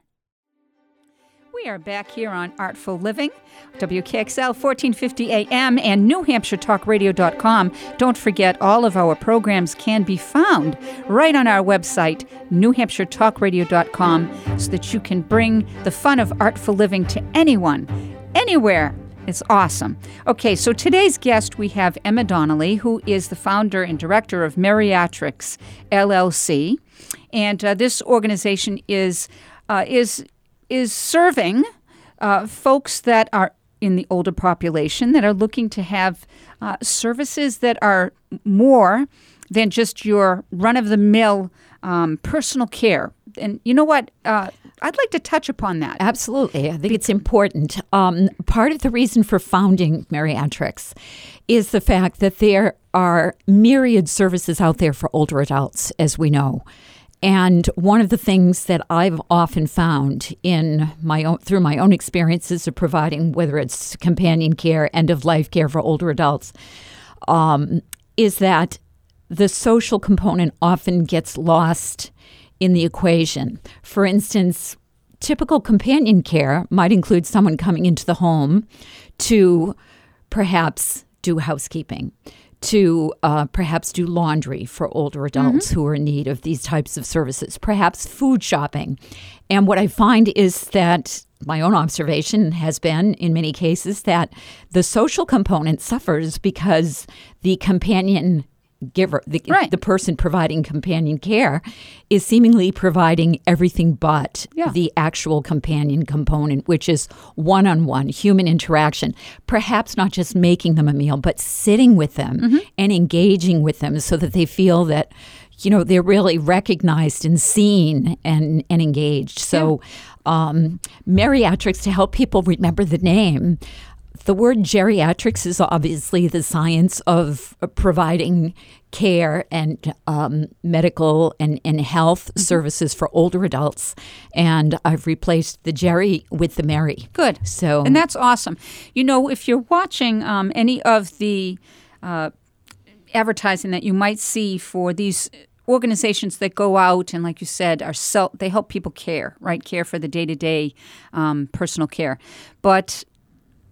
We 1.53 1.69
are 1.69 1.77
back 1.77 2.09
here 2.09 2.31
on 2.31 2.51
Artful 2.57 2.97
Living, 2.97 3.29
WKXL 3.77 4.55
1450 4.55 5.31
AM 5.31 5.77
and 5.77 6.09
NewHampshireTalkRadio.com. 6.09 7.71
Don't 7.99 8.17
forget, 8.17 8.59
all 8.59 8.85
of 8.85 8.97
our 8.97 9.15
programs 9.15 9.75
can 9.75 10.01
be 10.01 10.17
found 10.17 10.75
right 11.07 11.35
on 11.35 11.45
our 11.45 11.63
website, 11.63 12.27
NewHampshireTalkRadio.com, 12.51 14.59
so 14.59 14.71
that 14.71 14.93
you 14.93 14.99
can 14.99 15.21
bring 15.21 15.67
the 15.83 15.91
fun 15.91 16.19
of 16.19 16.33
Artful 16.41 16.73
Living 16.73 17.05
to 17.05 17.23
anyone, 17.35 17.87
anywhere. 18.33 18.95
It's 19.27 19.43
awesome. 19.47 19.95
Okay, 20.25 20.55
so 20.55 20.73
today's 20.73 21.19
guest, 21.19 21.59
we 21.59 21.67
have 21.69 21.99
Emma 22.03 22.23
Donnelly, 22.23 22.75
who 22.75 22.99
is 23.05 23.27
the 23.27 23.35
founder 23.35 23.83
and 23.83 23.99
director 23.99 24.43
of 24.43 24.55
Meriatrics 24.55 25.57
LLC. 25.91 26.77
And 27.31 27.63
uh, 27.63 27.75
this 27.75 28.01
organization 28.01 28.79
is, 28.87 29.29
uh, 29.69 29.85
is 29.87 30.25
is 30.73 30.91
serving 30.91 31.63
uh, 32.17 32.47
folks 32.47 32.99
that 33.01 33.29
are 33.31 33.53
in 33.79 33.95
the 33.95 34.07
older 34.09 34.31
population 34.31 35.11
that 35.11 35.23
are 35.23 35.33
looking 35.33 35.69
to 35.69 35.83
have 35.83 36.25
uh, 36.61 36.77
services 36.81 37.59
that 37.59 37.77
are 37.83 38.11
more 38.43 39.05
than 39.51 39.69
just 39.69 40.03
your 40.03 40.43
run 40.51 40.75
of 40.75 40.87
the 40.87 40.97
mill 40.97 41.51
um, 41.83 42.17
personal 42.23 42.65
care. 42.65 43.13
And 43.37 43.59
you 43.63 43.75
know 43.75 43.83
what? 43.83 44.09
Uh, 44.25 44.49
I'd 44.81 44.97
like 44.97 45.11
to 45.11 45.19
touch 45.19 45.47
upon 45.47 45.79
that. 45.81 45.97
Absolutely. 45.99 46.71
I 46.71 46.77
think 46.77 46.93
it's 46.93 47.09
important. 47.09 47.79
Um, 47.93 48.29
part 48.47 48.71
of 48.71 48.79
the 48.79 48.89
reason 48.89 49.21
for 49.21 49.37
founding 49.37 50.05
Meriatrics 50.05 50.93
is 51.47 51.69
the 51.69 51.81
fact 51.81 52.19
that 52.19 52.39
there 52.39 52.77
are 52.95 53.35
myriad 53.45 54.09
services 54.09 54.59
out 54.59 54.79
there 54.79 54.93
for 54.93 55.09
older 55.13 55.39
adults, 55.39 55.91
as 55.99 56.17
we 56.17 56.31
know. 56.31 56.63
And 57.23 57.67
one 57.75 58.01
of 58.01 58.09
the 58.09 58.17
things 58.17 58.65
that 58.65 58.85
I've 58.89 59.19
often 59.29 59.65
found 59.65 60.35
in 60.43 60.91
my 61.01 61.23
own 61.23 61.37
through 61.37 61.61
my 61.61 61.77
own 61.77 61.93
experiences 61.93 62.67
of 62.67 62.75
providing, 62.75 63.31
whether 63.31 63.57
it's 63.57 63.95
companion 63.95 64.53
care, 64.53 64.93
end 64.93 65.09
of 65.09 65.23
life 65.23 65.49
care 65.49 65.69
for 65.69 65.79
older 65.79 66.09
adults, 66.09 66.51
um, 67.29 67.81
is 68.17 68.39
that 68.39 68.77
the 69.29 69.47
social 69.47 70.01
component 70.01 70.53
often 70.61 71.05
gets 71.05 71.37
lost 71.37 72.11
in 72.59 72.73
the 72.73 72.83
equation. 72.83 73.57
For 73.83 74.05
instance, 74.05 74.75
typical 75.21 75.61
companion 75.61 76.23
care 76.23 76.67
might 76.69 76.91
include 76.91 77.25
someone 77.25 77.55
coming 77.55 77.85
into 77.85 78.05
the 78.05 78.15
home 78.15 78.67
to 79.19 79.77
perhaps 80.29 81.05
do 81.21 81.37
housekeeping, 81.37 82.11
to 82.63 83.13
uh, 83.23 83.45
perhaps 83.47 83.91
do 83.91 84.05
laundry 84.05 84.65
for 84.65 84.95
older 84.95 85.25
adults 85.25 85.69
who 85.71 85.85
are 85.85 85.95
in 85.95 86.03
need 86.03 86.27
of 86.27 86.41
these 86.41 86.63
types 86.63 86.97
of 86.97 87.05
services, 87.05 87.57
perhaps 87.57 88.07
food 88.07 88.43
shopping. 88.43 88.97
And 89.49 89.67
what 89.67 89.77
I 89.77 89.87
find 89.87 90.29
is 90.29 90.61
that 90.67 91.25
my 91.45 91.61
own 91.61 91.75
observation 91.75 92.53
has 92.53 92.79
been 92.79 93.15
in 93.15 93.33
many 93.33 93.51
cases 93.51 94.03
that 94.03 94.33
the 94.71 94.81
social 94.83 95.25
component 95.25 95.81
suffers 95.81 96.37
because 96.37 97.05
the 97.41 97.57
companion 97.57 98.45
giver, 98.83 99.21
the, 99.27 99.41
Right. 99.47 99.71
the 99.71 99.77
person 99.77 100.15
providing 100.15 100.63
companion 100.63 101.17
care, 101.17 101.61
is 102.09 102.25
seemingly 102.25 102.71
providing 102.71 103.39
everything 103.47 103.93
but 103.93 104.45
Yeah. 104.55 104.69
the 104.71 104.91
actual 104.97 105.41
companion 105.41 106.05
component, 106.05 106.67
which 106.67 106.87
is 106.87 107.07
one 107.35 107.65
on 107.67 107.85
one 107.85 108.09
human 108.09 108.47
interaction. 108.47 109.15
Perhaps 109.47 109.97
not 109.97 110.11
just 110.11 110.35
making 110.35 110.75
them 110.75 110.87
a 110.87 110.93
meal, 110.93 111.17
but 111.17 111.39
sitting 111.39 111.95
with 111.95 112.15
them 112.15 112.39
Mm-hmm. 112.39 112.57
and 112.77 112.91
engaging 112.91 113.61
with 113.63 113.79
them 113.79 113.99
so 113.99 114.17
that 114.17 114.33
they 114.33 114.45
feel 114.45 114.85
that. 114.85 115.11
You 115.59 115.69
know, 115.69 115.83
they're 115.83 116.01
really 116.01 116.39
recognized 116.39 117.23
and 117.25 117.39
seen 117.39 118.17
and, 118.25 118.63
and 118.71 118.81
engaged. 118.81 119.37
So, 119.37 119.81
um, 120.25 120.79
Meriatrics, 121.07 121.83
to 121.83 121.91
help 121.91 122.11
people 122.11 122.41
remember 122.41 122.83
the 122.83 122.97
name, 122.97 123.59
the 124.25 124.33
word 124.33 124.59
geriatrics 124.59 125.45
is 125.45 125.59
obviously 125.59 126.27
the 126.27 126.43
science 126.43 126.99
of 127.01 127.55
providing 127.75 128.53
care 128.91 129.45
and 129.51 129.93
um, 130.07 130.45
medical 130.63 131.33
and, 131.39 131.59
and 131.65 131.81
health 131.81 132.31
services 132.37 132.93
for 132.93 133.09
older 133.11 133.43
adults. 133.43 133.95
And 134.35 134.77
I've 134.85 135.07
replaced 135.07 135.63
the 135.63 135.73
Jerry 135.73 136.25
with 136.29 136.55
the 136.55 136.63
Mary. 136.63 137.09
Good. 137.13 137.45
So, 137.45 137.83
And 137.85 137.95
that's 137.95 138.15
awesome. 138.15 138.57
You 138.93 139.03
know, 139.03 139.29
if 139.29 139.47
you're 139.47 139.65
watching 139.69 140.23
um, 140.23 140.51
any 140.55 140.81
of 140.83 141.17
the 141.17 141.57
uh, 142.01 142.29
advertising 143.13 143.71
that 143.71 143.83
you 143.83 143.93
might 143.93 144.19
see 144.19 144.57
for 144.57 144.93
these 144.93 145.29
organizations 145.67 146.37
that 146.37 146.55
go 146.55 146.77
out 146.77 147.13
and, 147.13 147.23
like 147.23 147.41
you 147.41 147.47
said, 147.47 147.81
are 147.81 147.93
self, 147.93 148.31
they 148.37 148.49
help 148.49 148.69
people 148.69 148.91
care, 148.91 149.35
right? 149.39 149.63
Care 149.63 149.85
for 149.85 149.97
the 149.97 150.07
day 150.07 150.25
to 150.25 150.35
day 150.35 150.75
personal 151.53 151.87
care. 151.87 152.19
But 152.61 153.05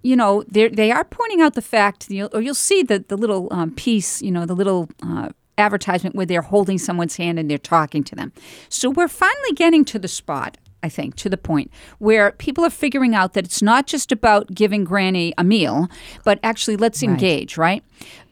you 0.01 0.15
know, 0.15 0.43
they 0.47 0.67
they 0.69 0.91
are 0.91 1.03
pointing 1.03 1.41
out 1.41 1.53
the 1.53 1.61
fact, 1.61 2.09
you'll, 2.09 2.29
or 2.33 2.41
you'll 2.41 2.55
see 2.55 2.83
the 2.83 3.03
the 3.07 3.17
little 3.17 3.47
um, 3.51 3.71
piece, 3.71 4.21
you 4.21 4.31
know, 4.31 4.45
the 4.45 4.55
little 4.55 4.89
uh, 5.03 5.29
advertisement 5.57 6.15
where 6.15 6.25
they're 6.25 6.41
holding 6.41 6.77
someone's 6.77 7.17
hand 7.17 7.39
and 7.39 7.49
they're 7.49 7.57
talking 7.57 8.03
to 8.05 8.15
them. 8.15 8.31
So 8.69 8.89
we're 8.89 9.07
finally 9.07 9.53
getting 9.53 9.85
to 9.85 9.99
the 9.99 10.07
spot. 10.07 10.57
I 10.83 10.89
think 10.89 11.15
to 11.17 11.29
the 11.29 11.37
point 11.37 11.69
where 11.99 12.31
people 12.31 12.65
are 12.65 12.71
figuring 12.71 13.13
out 13.13 13.33
that 13.33 13.45
it's 13.45 13.61
not 13.61 13.85
just 13.85 14.11
about 14.11 14.47
giving 14.51 14.83
Granny 14.83 15.31
a 15.37 15.43
meal, 15.43 15.87
but 16.23 16.39
actually 16.41 16.75
let's 16.75 17.03
engage, 17.03 17.55
right? 17.55 17.83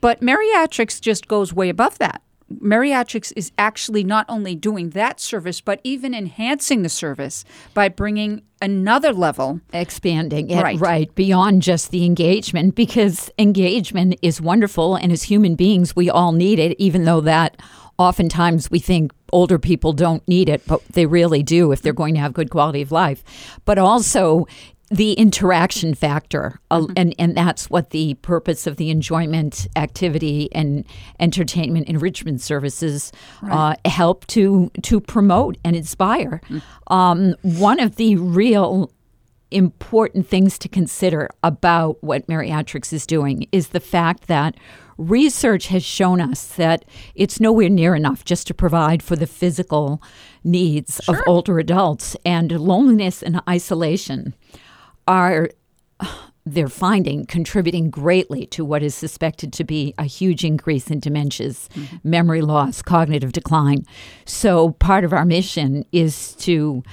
But 0.02 0.22
Meriatrics 0.22 1.00
just 1.00 1.28
goes 1.28 1.54
way 1.54 1.70
above 1.70 2.00
that 2.00 2.24
Meriatrics 2.62 3.32
is 3.36 3.52
actually 3.58 4.04
not 4.04 4.26
only 4.28 4.56
doing 4.56 4.92
that 4.92 5.20
service, 5.20 5.62
but 5.62 5.80
even 5.84 6.14
enhancing 6.14 6.82
the 6.82 6.90
service 6.90 7.46
by 7.74 7.90
bringing 7.90 8.42
another 8.62 9.14
level. 9.14 9.62
expanding 9.72 10.50
it 10.50 10.62
Right. 10.62 10.80
right. 10.80 11.16
beyond 11.16 11.62
just 11.62 11.92
the 11.92 12.04
engagement 12.06 12.76
because 12.76 13.30
engagement 13.38 14.16
is 14.22 14.42
wonderful 14.42 14.96
and 14.96 15.12
as 15.14 15.24
human 15.24 15.56
beings 15.56 15.96
we 15.96 16.10
all 16.10 16.34
need 16.34 16.60
it 16.60 16.76
even 16.78 17.06
though 17.06 17.22
that 17.22 17.56
oftentimes 17.98 18.70
we 18.70 18.80
think 18.80 19.14
older 19.32 19.58
people 19.60 19.94
don't 19.94 20.28
need 20.28 20.50
it 20.50 20.62
but 20.68 20.84
they 20.90 21.06
really 21.06 21.42
do 21.42 21.72
if 21.72 21.82
they're 21.82 21.94
going 21.94 22.14
to 22.16 22.20
have 22.20 22.34
good 22.34 22.50
quality 22.50 22.82
of 22.82 22.92
life 22.92 23.24
but 23.64 23.78
also 23.78 24.46
the 24.92 25.14
interaction 25.14 25.94
factor 25.94 26.60
uh, 26.72 26.88
and 26.98 27.14
and 27.20 27.36
that's 27.36 27.70
what 27.70 27.92
the 27.92 28.16
purpose 28.16 28.66
of 28.66 28.78
the 28.78 28.90
enjoyment 28.90 29.68
activity 29.76 30.50
and 30.54 30.84
entertainment 31.20 31.88
enrichment 31.88 32.42
services 32.42 33.12
uh, 33.44 33.76
help 33.86 34.26
to 34.28 34.72
to 34.82 35.00
promote 35.00 35.58
and 35.64 35.76
inspire. 35.76 36.42
Um, 36.88 37.36
one 37.42 37.80
of 37.80 37.98
the 37.98 38.16
real 38.16 38.92
important 39.52 40.28
things 40.28 40.60
to 40.60 40.70
consider 40.70 41.30
about 41.44 42.04
what 42.04 42.28
Meriatrics 42.28 42.94
is 42.94 43.08
doing 43.08 43.48
is 43.52 43.70
the 43.70 43.80
fact 43.80 44.28
that 44.28 44.56
research 44.98 45.68
has 45.68 45.84
shown 45.84 46.20
us 46.22 46.46
that 46.56 46.86
it's 47.16 47.40
nowhere 47.40 47.70
near 47.70 47.96
enough 47.96 48.26
just 48.26 48.46
to 48.48 48.54
provide 48.54 49.02
for 49.02 49.16
the 49.16 49.26
physical 49.26 50.02
needs 50.44 51.00
of 51.08 51.16
older 51.26 51.58
adults 51.58 52.16
and 52.26 52.52
loneliness 52.52 53.24
and 53.24 53.42
isolation 53.48 54.36
are 55.10 55.50
they're 56.46 56.70
finding 56.70 57.26
contributing 57.26 57.90
greatly 57.90 58.46
to 58.48 58.64
what 58.64 58.82
is 58.82 58.96
suspected 58.96 59.52
to 59.54 59.64
be 59.64 59.94
a 59.98 60.06
huge 60.06 60.44
increase 60.44 60.90
in 60.90 61.02
dementias, 61.02 61.68
mm-hmm. 61.70 61.98
memory 62.04 62.42
loss, 62.42 62.82
cognitive 62.82 63.32
decline. 63.32 63.86
So, 64.26 64.72
part 64.72 65.04
of 65.04 65.12
our 65.12 65.26
mission 65.26 65.86
is 65.92 66.36
to 66.38 66.84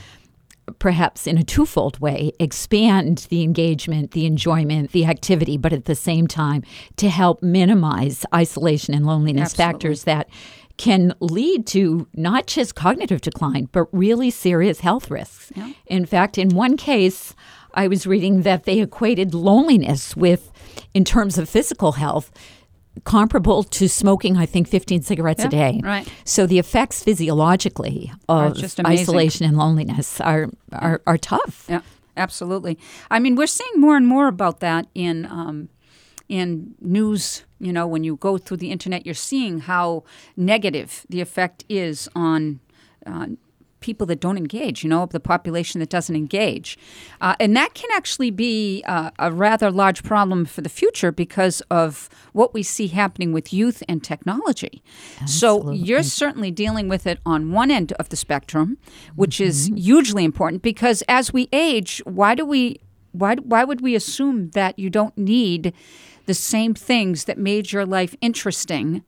perhaps 0.80 1.28
in 1.28 1.38
a 1.38 1.44
twofold 1.44 2.00
way 2.00 2.32
expand 2.40 3.26
the 3.30 3.42
engagement, 3.42 4.10
the 4.10 4.26
enjoyment, 4.26 4.90
the 4.90 5.06
activity, 5.06 5.56
but 5.56 5.72
at 5.72 5.84
the 5.84 5.94
same 5.94 6.26
time 6.26 6.64
to 6.96 7.08
help 7.08 7.40
minimize 7.42 8.26
isolation 8.34 8.92
and 8.92 9.06
loneliness 9.06 9.52
Absolutely. 9.52 9.72
factors 9.72 10.04
that 10.04 10.28
can 10.76 11.14
lead 11.20 11.66
to 11.68 12.06
not 12.14 12.46
just 12.46 12.74
cognitive 12.74 13.20
decline, 13.20 13.68
but 13.72 13.86
really 13.92 14.30
serious 14.30 14.80
health 14.80 15.10
risks. 15.10 15.50
In 15.86 16.04
fact, 16.04 16.36
in 16.36 16.50
one 16.50 16.76
case, 16.76 17.34
I 17.76 17.88
was 17.88 18.06
reading 18.06 18.42
that 18.42 18.64
they 18.64 18.80
equated 18.80 19.34
loneliness 19.34 20.16
with, 20.16 20.50
in 20.94 21.04
terms 21.04 21.38
of 21.38 21.48
physical 21.48 21.92
health, 21.92 22.30
comparable 23.04 23.62
to 23.62 23.88
smoking, 23.88 24.36
I 24.38 24.46
think, 24.46 24.66
15 24.68 25.02
cigarettes 25.02 25.40
Yeah, 25.42 25.46
a 25.46 25.50
day. 25.50 25.80
right. 25.84 26.08
So 26.24 26.46
the 26.46 26.58
effects 26.58 27.02
physiologically 27.04 28.10
of 28.28 28.56
just 28.56 28.80
isolation 28.84 29.46
and 29.46 29.56
loneliness 29.56 30.20
are, 30.20 30.48
are, 30.72 31.02
are 31.06 31.18
tough. 31.18 31.66
Yeah, 31.68 31.82
absolutely. 32.16 32.78
I 33.10 33.18
mean, 33.18 33.36
we're 33.36 33.46
seeing 33.46 33.78
more 33.80 33.96
and 33.96 34.06
more 34.06 34.28
about 34.28 34.60
that 34.60 34.86
in 34.94 35.26
um, 35.26 35.68
in 36.28 36.74
news. 36.80 37.44
You 37.60 37.72
know, 37.72 37.86
when 37.86 38.02
you 38.04 38.16
go 38.16 38.38
through 38.38 38.56
the 38.58 38.70
internet, 38.70 39.04
you're 39.06 39.14
seeing 39.14 39.60
how 39.60 40.04
negative 40.36 41.04
the 41.10 41.20
effect 41.20 41.64
is 41.68 42.08
on. 42.14 42.60
Uh, 43.04 43.26
People 43.90 44.06
that 44.08 44.20
don't 44.20 44.36
engage, 44.36 44.82
you 44.84 44.90
know, 44.90 45.06
the 45.06 45.20
population 45.20 45.78
that 45.78 45.88
doesn't 45.88 46.16
engage. 46.24 46.76
Uh, 47.20 47.36
and 47.38 47.56
that 47.56 47.74
can 47.74 47.90
actually 47.94 48.32
be 48.32 48.82
uh, 48.86 49.10
a 49.18 49.30
rather 49.30 49.70
large 49.70 50.02
problem 50.02 50.44
for 50.44 50.60
the 50.60 50.68
future 50.68 51.12
because 51.12 51.60
of 51.70 52.08
what 52.32 52.52
we 52.52 52.62
see 52.64 52.88
happening 52.88 53.32
with 53.32 53.52
youth 53.52 53.82
and 53.88 54.02
technology. 54.02 54.82
So 55.26 55.70
you're 55.70 56.02
certainly 56.02 56.50
dealing 56.50 56.88
with 56.88 57.06
it 57.06 57.18
on 57.24 57.52
one 57.52 57.70
end 57.70 57.92
of 57.92 58.08
the 58.08 58.16
spectrum, 58.16 58.78
which 59.14 59.40
is 59.40 59.70
hugely 59.76 60.24
important 60.24 60.62
because 60.62 61.02
as 61.08 61.32
we 61.32 61.48
age, 61.52 62.02
why 62.04 62.34
do 62.34 62.44
we 62.44 62.80
why 63.12 63.36
why 63.36 63.62
would 63.68 63.80
we 63.80 63.94
assume 63.94 64.50
that 64.50 64.78
you 64.78 64.90
don't 64.90 65.16
need 65.16 65.72
the 66.26 66.34
same 66.34 66.74
things 66.74 67.24
that 67.24 67.38
made 67.38 67.72
your 67.72 67.86
life 67.86 68.16
interesting 68.20 69.04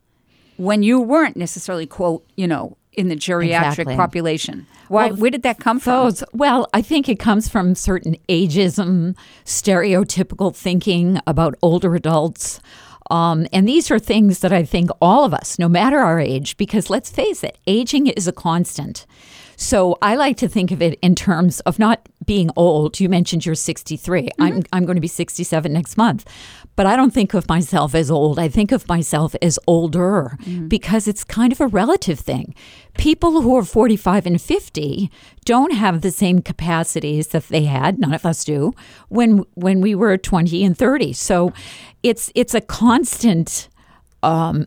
when 0.57 0.83
you 0.83 1.01
weren't 1.01 1.37
necessarily 1.37 1.87
quote, 1.87 2.25
you 2.37 2.47
know, 2.47 2.77
in 2.99 3.09
the 3.09 3.17
geriatric 3.17 3.69
Exactly. 3.71 3.97
population? 3.97 4.67
Why 4.89 5.11
where 5.11 5.31
did 5.31 5.43
that 5.43 5.59
come 5.59 5.79
from? 5.81 6.05
Those, 6.05 6.25
well, 6.33 6.69
I 6.75 6.83
think 6.83 7.09
it 7.09 7.19
comes 7.19 7.49
from 7.49 7.75
certain 7.75 8.17
ageism, 8.29 9.15
stereotypical 9.45 10.55
thinking 10.55 11.21
about 11.27 11.55
older 11.63 11.95
adults. 11.95 12.61
Um, 13.11 13.47
and 13.53 13.67
these 13.67 13.91
are 13.91 13.99
things 13.99 14.41
that 14.41 14.53
I 14.53 14.65
think 14.65 14.91
all 15.01 15.25
of 15.25 15.33
us, 15.33 15.59
no 15.59 15.69
matter 15.69 15.99
our 15.99 16.21
age, 16.21 16.57
because 16.57 16.91
let's 16.91 17.11
face 17.11 17.43
it, 17.43 17.57
aging 17.67 18.09
is 18.09 18.29
a 18.29 18.33
constant. 18.33 19.07
So 19.61 19.99
I 20.01 20.15
like 20.15 20.37
to 20.37 20.49
think 20.49 20.71
of 20.71 20.81
it 20.81 21.01
in 21.03 21.17
terms 21.17 21.59
of 21.61 21.81
not 21.81 22.09
being 22.25 22.49
old. 22.55 23.01
You 23.01 23.09
mentioned 23.09 23.45
you're 23.45 23.57
63. 23.57 24.29
I'm, 24.39 24.63
I'm 24.73 24.85
going 24.85 24.95
to 24.95 25.01
be 25.01 25.09
67 25.09 25.73
next 25.73 25.97
month. 25.97 26.31
But 26.77 26.87
I 26.87 26.95
don't 26.95 27.13
think 27.13 27.35
of 27.35 27.49
myself 27.49 27.93
as 27.93 28.09
old. 28.09 28.39
I 28.39 28.47
think 28.47 28.71
of 28.71 28.87
myself 28.87 29.35
as 29.43 29.59
older 29.67 30.39
because 30.69 31.09
it's 31.09 31.25
kind 31.25 31.51
of 31.51 31.61
a 31.61 31.67
relative 31.67 32.21
thing. 32.21 32.55
People 32.97 33.43
who 33.43 33.57
are 33.57 33.65
45 33.65 34.27
and 34.27 34.41
50 34.41 35.11
don't 35.45 35.73
have 35.73 36.03
the 36.03 36.13
same 36.13 36.41
capacities 36.41 37.29
that 37.29 37.49
they 37.49 37.65
had, 37.65 37.99
none 37.99 38.15
of 38.15 38.25
us 38.25 38.45
do, 38.45 38.75
when 39.09 39.45
when 39.55 39.81
we 39.81 39.97
were 39.97 40.17
20 40.17 40.65
and 40.65 40.79
30. 40.79 41.15
So 41.15 41.53
it's 42.05 42.31
it's 42.37 42.55
a 42.55 42.61
constant 42.61 43.69
um, 44.23 44.67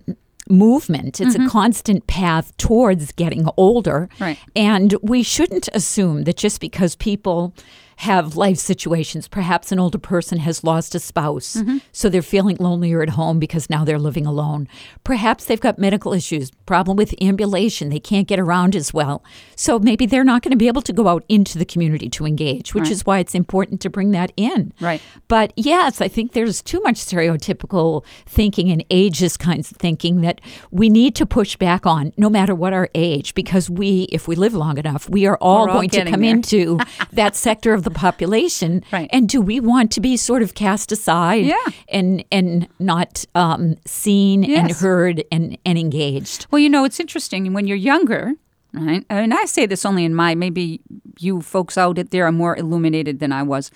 movement. 0.52 1.20
It's 1.20 1.36
a 1.36 1.40
mm-hmm. 1.40 1.48
constant 1.48 2.08
path 2.08 2.56
towards 2.58 3.12
getting 3.14 3.48
older. 3.58 4.10
Right. 4.20 4.38
And 4.56 4.96
we 5.02 5.24
shouldn't 5.24 5.70
assume 5.74 6.24
that 6.26 6.38
just 6.38 6.62
because 6.62 6.96
people 6.96 7.54
have 8.02 8.36
life 8.36 8.58
situations, 8.58 9.28
perhaps 9.28 9.72
an 9.72 9.78
older 9.78 10.00
person 10.00 10.40
has 10.40 10.64
lost 10.64 10.96
a 10.96 11.00
spouse, 11.00 11.58
mm-hmm. 11.58 11.78
so 11.92 12.10
they're 12.10 12.24
feeling 12.24 12.58
lonelier 12.60 13.04
at 13.04 13.10
home 13.10 13.38
because 13.38 13.70
now 13.70 13.86
they're 13.86 14.00
living 14.00 14.26
alone. 14.26 14.68
Perhaps 15.04 15.46
they've 15.46 15.62
got 15.62 15.78
medical 15.78 16.12
issues, 16.12 16.50
problem 16.66 16.98
with 16.98 17.14
ambulation, 17.22 17.90
they 17.90 18.00
can't 18.00 18.28
get 18.28 18.40
around 18.40 18.76
as 18.76 18.92
well. 18.92 19.24
So 19.56 19.78
maybe 19.78 20.08
they're 20.08 20.24
not 20.24 20.42
going 20.42 20.50
to 20.50 20.58
be 20.58 20.68
able 20.68 20.82
to 20.82 20.94
go 20.94 21.08
out 21.08 21.24
into 21.30 21.60
the 21.60 21.66
community 21.66 22.10
to 22.10 22.26
engage, 22.26 22.74
which 22.74 22.90
is 22.90 23.06
why 23.06 23.20
it's 23.20 23.36
important 23.36 23.82
to 23.82 23.90
bring 23.92 24.10
that 24.12 24.32
in. 24.36 24.74
Right. 24.82 25.00
But 25.28 25.54
yes, 25.56 26.02
I 26.02 26.08
think 26.08 26.32
there's 26.32 26.64
too 26.64 26.82
much 26.82 26.96
stereotypical 26.96 28.04
thinking 28.26 28.72
and 28.72 28.84
ageist 28.90 29.38
kinds 29.38 29.70
of 29.70 29.78
thinking 29.78 30.22
that 30.22 30.42
we 30.72 30.90
need 30.90 31.14
to 31.18 31.28
push 31.28 31.56
back 31.56 31.86
on, 31.86 32.14
no 32.18 32.32
matter 32.32 32.56
what 32.56 32.74
our 32.74 32.90
age, 32.96 33.36
because 33.36 33.70
we, 33.70 34.08
if 34.12 34.28
we 34.28 34.36
live 34.36 34.56
long 34.56 34.80
enough, 34.80 35.08
we 35.08 35.28
are 35.28 35.38
all 35.38 35.68
We're 35.68 35.72
all 35.72 35.78
going 35.78 35.90
to 35.90 36.10
come 36.10 36.22
there. 36.22 36.32
into 36.32 36.80
that 37.12 37.36
sector 37.36 37.76
of 37.76 37.84
the 37.84 37.91
population. 37.92 38.84
Right. 38.92 39.10
And 39.12 39.28
do 39.30 39.42
we 39.42 39.60
want 39.60 39.92
to 39.92 40.02
be 40.02 40.18
sort 40.18 40.42
of 40.42 40.54
cast 40.54 40.92
aside 40.92 41.46
Yeah. 41.46 41.56
and 41.90 42.24
and 42.32 42.68
not 42.80 43.26
um, 43.36 43.76
seen 43.86 44.44
and 44.44 44.72
heard 44.72 45.24
and, 45.32 45.58
and 45.66 45.78
engaged? 45.78 46.48
Well, 46.52 46.60
you 46.60 46.70
know, 46.70 46.86
it's 46.86 47.00
interesting 47.00 47.54
when 47.54 47.68
you're 47.68 47.78
younger, 47.78 48.34
right? 48.74 49.04
And 49.10 49.34
I 49.34 49.46
say 49.46 49.66
this 49.66 49.86
only 49.86 50.06
in 50.06 50.16
my, 50.16 50.36
maybe 50.36 50.82
you 51.20 51.42
folks 51.42 51.78
out 51.78 52.00
there 52.12 52.26
are 52.26 52.32
more 52.32 52.56
illuminated 52.58 53.20
than 53.20 53.32
I 53.32 53.44
was. 53.44 53.70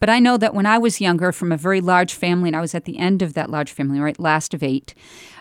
But 0.00 0.10
I 0.10 0.18
know 0.18 0.36
that 0.36 0.54
when 0.54 0.66
I 0.66 0.76
was 0.78 1.00
younger, 1.00 1.32
from 1.32 1.52
a 1.52 1.56
very 1.56 1.80
large 1.80 2.14
family, 2.14 2.48
and 2.48 2.56
I 2.56 2.60
was 2.60 2.74
at 2.74 2.84
the 2.84 2.98
end 2.98 3.22
of 3.22 3.34
that 3.34 3.48
large 3.50 3.72
family, 3.72 4.00
right, 4.00 4.18
last 4.18 4.52
of 4.54 4.62
eight, 4.62 4.94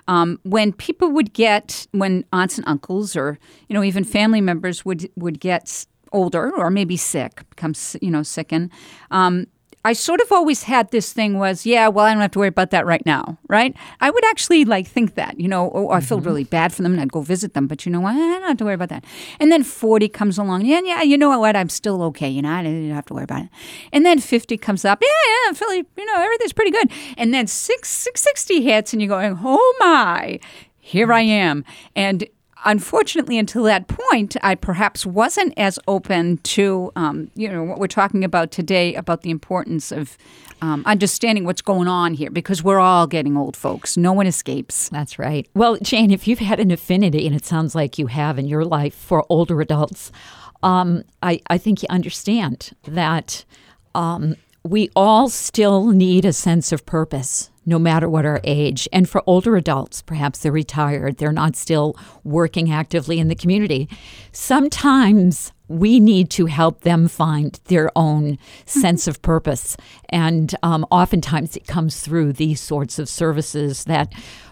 um, 0.07 0.39
when 0.43 0.73
people 0.73 1.11
would 1.11 1.33
get, 1.33 1.87
when 1.91 2.23
aunts 2.33 2.57
and 2.57 2.67
uncles 2.67 3.15
or, 3.15 3.37
you 3.67 3.73
know, 3.73 3.83
even 3.83 4.03
family 4.03 4.41
members 4.41 4.83
would, 4.85 5.09
would 5.15 5.39
get 5.39 5.85
older 6.11 6.51
or 6.55 6.69
maybe 6.69 6.97
sick, 6.97 7.43
become, 7.49 7.73
you 8.01 8.11
know, 8.11 8.23
sicken, 8.23 8.71
um, 9.11 9.47
I 9.85 9.93
sort 9.93 10.19
of 10.19 10.29
always 10.31 10.63
had 10.63 10.91
this 10.91 11.13
thing 11.13 11.39
was, 11.39 11.65
yeah, 11.65 11.87
well, 11.87 12.05
I 12.05 12.11
don't 12.11 12.21
have 12.21 12.31
to 12.31 12.39
worry 12.39 12.49
about 12.49 12.71
that 12.71 12.85
right 12.85 13.05
now, 13.05 13.37
right? 13.47 13.73
I 14.01 14.09
would 14.09 14.25
actually 14.25 14.65
like 14.65 14.85
think 14.85 15.15
that, 15.15 15.39
you 15.39 15.47
know, 15.47 15.71
oh, 15.73 15.89
I 15.89 16.01
feel 16.01 16.19
really 16.19 16.43
bad 16.43 16.73
for 16.73 16.81
them 16.81 16.91
and 16.91 17.01
I'd 17.01 17.13
go 17.13 17.21
visit 17.21 17.53
them, 17.53 17.65
but 17.65 17.85
you 17.85 17.91
know 17.91 18.01
what? 18.01 18.13
I 18.13 18.17
don't 18.17 18.41
have 18.43 18.57
to 18.57 18.65
worry 18.65 18.73
about 18.73 18.89
that. 18.89 19.05
And 19.39 19.53
then 19.53 19.63
40 19.63 20.09
comes 20.09 20.37
along, 20.37 20.65
yeah, 20.65 20.81
yeah, 20.83 21.01
you 21.01 21.17
know 21.17 21.39
what? 21.39 21.55
I'm 21.55 21.69
still 21.69 22.03
okay, 22.03 22.27
you 22.27 22.41
know, 22.41 22.51
I 22.51 22.63
don't 22.63 22.89
have 22.89 23.05
to 23.05 23.13
worry 23.13 23.23
about 23.23 23.43
it. 23.43 23.49
And 23.93 24.05
then 24.05 24.19
50 24.19 24.57
comes 24.57 24.83
up, 24.83 24.99
yeah, 25.01 25.07
yeah, 25.07 25.49
I'm 25.49 25.55
feeling, 25.55 25.85
you 25.95 26.05
know, 26.05 26.21
everything's 26.21 26.53
pretty 26.53 26.71
good. 26.71 26.91
And 27.17 27.33
then 27.33 27.47
6, 27.47 27.89
660 27.89 28.61
hits 28.61 28.91
and 28.91 29.01
you're 29.01 29.07
going, 29.07 29.39
oh 29.41 29.75
my, 29.79 30.41
here 30.77 31.13
I 31.13 31.21
am. 31.21 31.63
And 31.95 32.27
unfortunately, 32.65 33.37
until 33.37 33.63
that 33.63 33.87
point, 33.87 34.35
I 34.41 34.55
perhaps 34.55 35.05
wasn't 35.05 35.53
as 35.57 35.79
open 35.87 36.37
to, 36.37 36.91
um, 36.95 37.31
you 37.35 37.49
know, 37.49 37.63
what 37.63 37.79
we're 37.79 37.87
talking 37.87 38.23
about 38.23 38.51
today 38.51 38.95
about 38.95 39.21
the 39.21 39.29
importance 39.29 39.91
of 39.91 40.17
um, 40.61 40.83
understanding 40.85 41.45
what's 41.45 41.61
going 41.61 41.87
on 41.87 42.13
here 42.13 42.29
because 42.29 42.63
we're 42.63 42.79
all 42.79 43.07
getting 43.07 43.37
old, 43.37 43.55
folks. 43.55 43.97
No 43.97 44.13
one 44.13 44.27
escapes. 44.27 44.89
That's 44.89 45.17
right. 45.17 45.47
Well, 45.53 45.77
Jane, 45.81 46.11
if 46.11 46.27
you've 46.27 46.39
had 46.39 46.59
an 46.59 46.71
affinity, 46.71 47.25
and 47.25 47.35
it 47.35 47.45
sounds 47.45 47.75
like 47.75 47.97
you 47.97 48.07
have 48.07 48.37
in 48.37 48.45
your 48.45 48.65
life 48.65 48.93
for 48.93 49.25
older 49.29 49.61
adults, 49.61 50.11
um, 50.61 51.03
I, 51.23 51.39
I 51.49 51.57
think 51.57 51.81
you 51.81 51.87
understand 51.89 52.71
that 52.83 53.45
um, 53.95 54.35
we 54.63 54.89
all 54.95 55.29
still 55.29 55.87
need 55.87 56.25
a 56.25 56.33
sense 56.33 56.71
of 56.71 56.85
purpose, 56.85 57.49
no 57.69 57.79
matter 57.79 58.09
what 58.09 58.25
our 58.25 58.41
age. 58.43 58.89
And 58.91 59.07
for 59.07 59.23
older 59.25 59.55
adults, 59.55 60.01
perhaps 60.01 60.39
they're 60.39 60.51
retired, 60.51 61.17
they're 61.17 61.31
not 61.31 61.55
still 61.55 61.95
working 62.23 62.71
actively 62.71 63.19
in 63.19 63.29
the 63.29 63.35
community. 63.35 63.87
Sometimes 64.31 65.53
we 65.69 65.99
need 65.99 66.31
to 66.31 66.47
help 66.47 66.81
them 66.81 67.07
find 67.07 67.59
their 67.65 67.91
own 67.95 68.37
sense 68.65 69.07
of 69.07 69.21
purpose. 69.21 69.77
And 70.09 70.53
um, 70.63 70.85
oftentimes 70.89 71.55
it 71.55 71.67
comes 71.67 72.01
through 72.01 72.33
these 72.33 72.59
sorts 72.59 72.99
of 72.99 73.07
services 73.07 73.85
that 73.85 74.11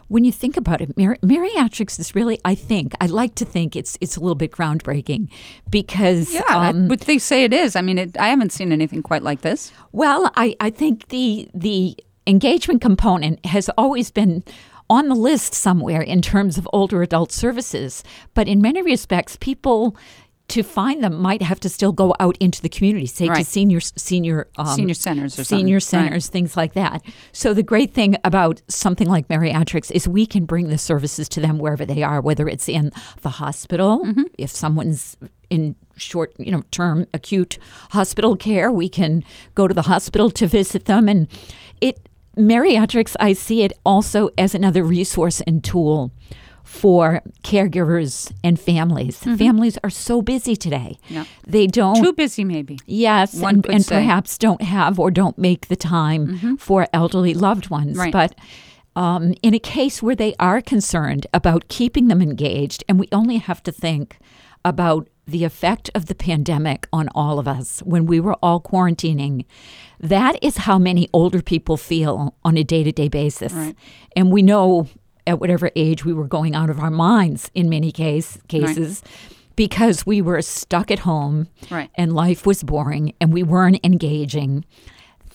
when 0.09 0.23
you 0.23 0.31
think 0.31 0.55
about 0.55 0.79
it, 0.79 0.95
Mar- 0.97 1.17
Meriatrics 1.17 1.99
is 1.99 2.15
really, 2.15 2.39
I 2.45 2.55
think, 2.55 2.93
I 3.01 3.07
like 3.07 3.35
to 3.35 3.45
think 3.45 3.75
it's 3.75 3.97
it's 3.99 4.15
a 4.15 4.19
little 4.21 4.35
bit 4.35 4.51
groundbreaking 4.51 5.29
because 5.69 6.33
yeah, 6.33 6.43
um, 6.49 6.87
but 6.87 7.01
they 7.01 7.17
say 7.17 7.43
it 7.43 7.53
is. 7.53 7.75
I 7.75 7.81
mean, 7.81 7.97
it, 7.97 8.17
I 8.17 8.29
haven't 8.29 8.51
seen 8.51 8.71
anything 8.71 9.03
quite 9.03 9.23
like 9.23 9.41
this. 9.41 9.73
Well, 9.91 10.31
I, 10.35 10.55
I 10.59 10.69
think 10.69 11.09
the 11.09 11.49
the 11.53 11.97
engagement 12.27 12.81
component 12.81 13.45
has 13.45 13.69
always 13.77 14.11
been 14.11 14.43
on 14.89 15.09
the 15.09 15.15
list 15.15 15.53
somewhere 15.53 16.01
in 16.01 16.21
terms 16.21 16.57
of 16.57 16.67
older 16.71 17.01
adult 17.01 17.31
services, 17.31 18.03
but 18.33 18.47
in 18.47 18.61
many 18.61 18.81
respects, 18.81 19.35
people 19.37 19.95
to 20.49 20.63
find 20.63 21.03
them 21.03 21.21
might 21.21 21.41
have 21.41 21.59
to 21.59 21.67
still 21.67 21.91
go 21.91 22.15
out 22.21 22.37
into 22.39 22.61
the 22.61 22.69
community, 22.69 23.05
say 23.05 23.27
right. 23.27 23.39
to 23.39 23.43
senior 23.43 23.81
senior 23.81 24.47
um, 24.57 24.67
senior 24.67 24.93
centers 24.93 25.37
or 25.37 25.43
senior 25.43 25.79
something. 25.79 26.05
centers, 26.05 26.27
right. 26.27 26.31
things 26.31 26.55
like 26.55 26.73
that. 26.73 27.03
So 27.33 27.53
the 27.53 27.63
great 27.63 27.93
thing 27.93 28.15
about 28.23 28.61
something 28.69 29.09
like 29.09 29.27
Meriatrics 29.27 29.91
is 29.91 30.07
we 30.07 30.25
can 30.25 30.45
bring 30.45 30.69
the 30.69 30.77
services 30.77 31.27
to 31.29 31.41
them 31.41 31.57
wherever 31.57 31.85
they 31.85 32.01
are, 32.01 32.21
whether 32.21 32.47
it's 32.47 32.69
in 32.69 32.93
the 33.21 33.29
hospital, 33.29 34.05
mm-hmm. 34.05 34.23
if 34.37 34.49
someone's 34.49 35.17
in 35.49 35.75
short, 35.97 36.33
you 36.37 36.51
know, 36.51 36.63
term 36.71 37.07
acute 37.13 37.57
hospital 37.91 38.37
care, 38.37 38.71
we 38.71 38.87
can 38.87 39.25
go 39.53 39.67
to 39.67 39.73
the 39.73 39.83
hospital 39.83 40.29
to 40.31 40.47
visit 40.47 40.85
them 40.85 41.09
and 41.09 41.27
it 41.81 42.07
Meriatrics 42.37 43.15
I 43.19 43.33
see 43.33 43.63
it 43.63 43.73
also 43.85 44.29
as 44.37 44.55
another 44.55 44.83
resource 44.83 45.41
and 45.41 45.63
tool 45.63 46.11
for 46.63 47.21
caregivers 47.43 48.31
and 48.43 48.59
families. 48.59 49.21
Mm-hmm. 49.21 49.35
Families 49.35 49.77
are 49.83 49.89
so 49.89 50.21
busy 50.21 50.55
today. 50.55 50.99
Yeah. 51.07 51.23
They 51.45 51.65
don't 51.65 52.03
too 52.03 52.13
busy 52.13 52.43
maybe. 52.43 52.77
Yes, 52.85 53.35
One 53.35 53.55
and, 53.55 53.65
and 53.67 53.87
perhaps 53.87 54.37
don't 54.37 54.61
have 54.61 54.99
or 54.99 55.09
don't 55.09 55.37
make 55.37 55.67
the 55.67 55.77
time 55.77 56.27
mm-hmm. 56.27 56.55
for 56.55 56.87
elderly 56.91 57.33
loved 57.33 57.69
ones. 57.69 57.97
Right. 57.97 58.11
But 58.11 58.35
um, 58.97 59.33
in 59.41 59.53
a 59.53 59.59
case 59.59 60.03
where 60.03 60.15
they 60.15 60.35
are 60.39 60.59
concerned 60.59 61.25
about 61.33 61.69
keeping 61.69 62.07
them 62.07 62.21
engaged, 62.21 62.83
and 62.89 62.99
we 62.99 63.07
only 63.11 63.37
have 63.37 63.63
to 63.63 63.71
think 63.71 64.17
about 64.67 65.07
the 65.27 65.43
effect 65.43 65.89
of 65.93 66.05
the 66.05 66.15
pandemic 66.15 66.87
on 66.93 67.09
all 67.13 67.37
of 67.37 67.47
us 67.47 67.81
when 67.81 68.05
we 68.05 68.19
were 68.19 68.35
all 68.35 68.61
quarantining. 68.61 69.45
That 69.99 70.41
is 70.41 70.57
how 70.57 70.79
many 70.79 71.09
older 71.11 71.41
people 71.41 71.75
feel 71.75 72.35
on 72.45 72.57
a 72.57 72.63
day 72.63 72.83
to 72.83 72.91
day 72.91 73.09
basis. 73.09 73.53
Right. 73.53 73.75
And 74.15 74.31
we 74.31 74.41
know 74.41 74.87
at 75.25 75.39
whatever 75.39 75.69
age 75.75 76.05
we 76.05 76.13
were 76.13 76.27
going 76.27 76.55
out 76.55 76.69
of 76.69 76.79
our 76.79 76.89
minds 76.89 77.51
in 77.53 77.69
many 77.69 77.91
case, 77.91 78.37
cases. 78.47 79.01
Right. 79.03 79.33
Because 79.57 80.05
we 80.05 80.21
were 80.21 80.41
stuck 80.43 80.91
at 80.91 80.99
home 80.99 81.47
right. 81.71 81.89
and 81.95 82.13
life 82.13 82.45
was 82.45 82.63
boring 82.63 83.13
and 83.19 83.33
we 83.33 83.41
weren't 83.41 83.79
engaging. 83.83 84.63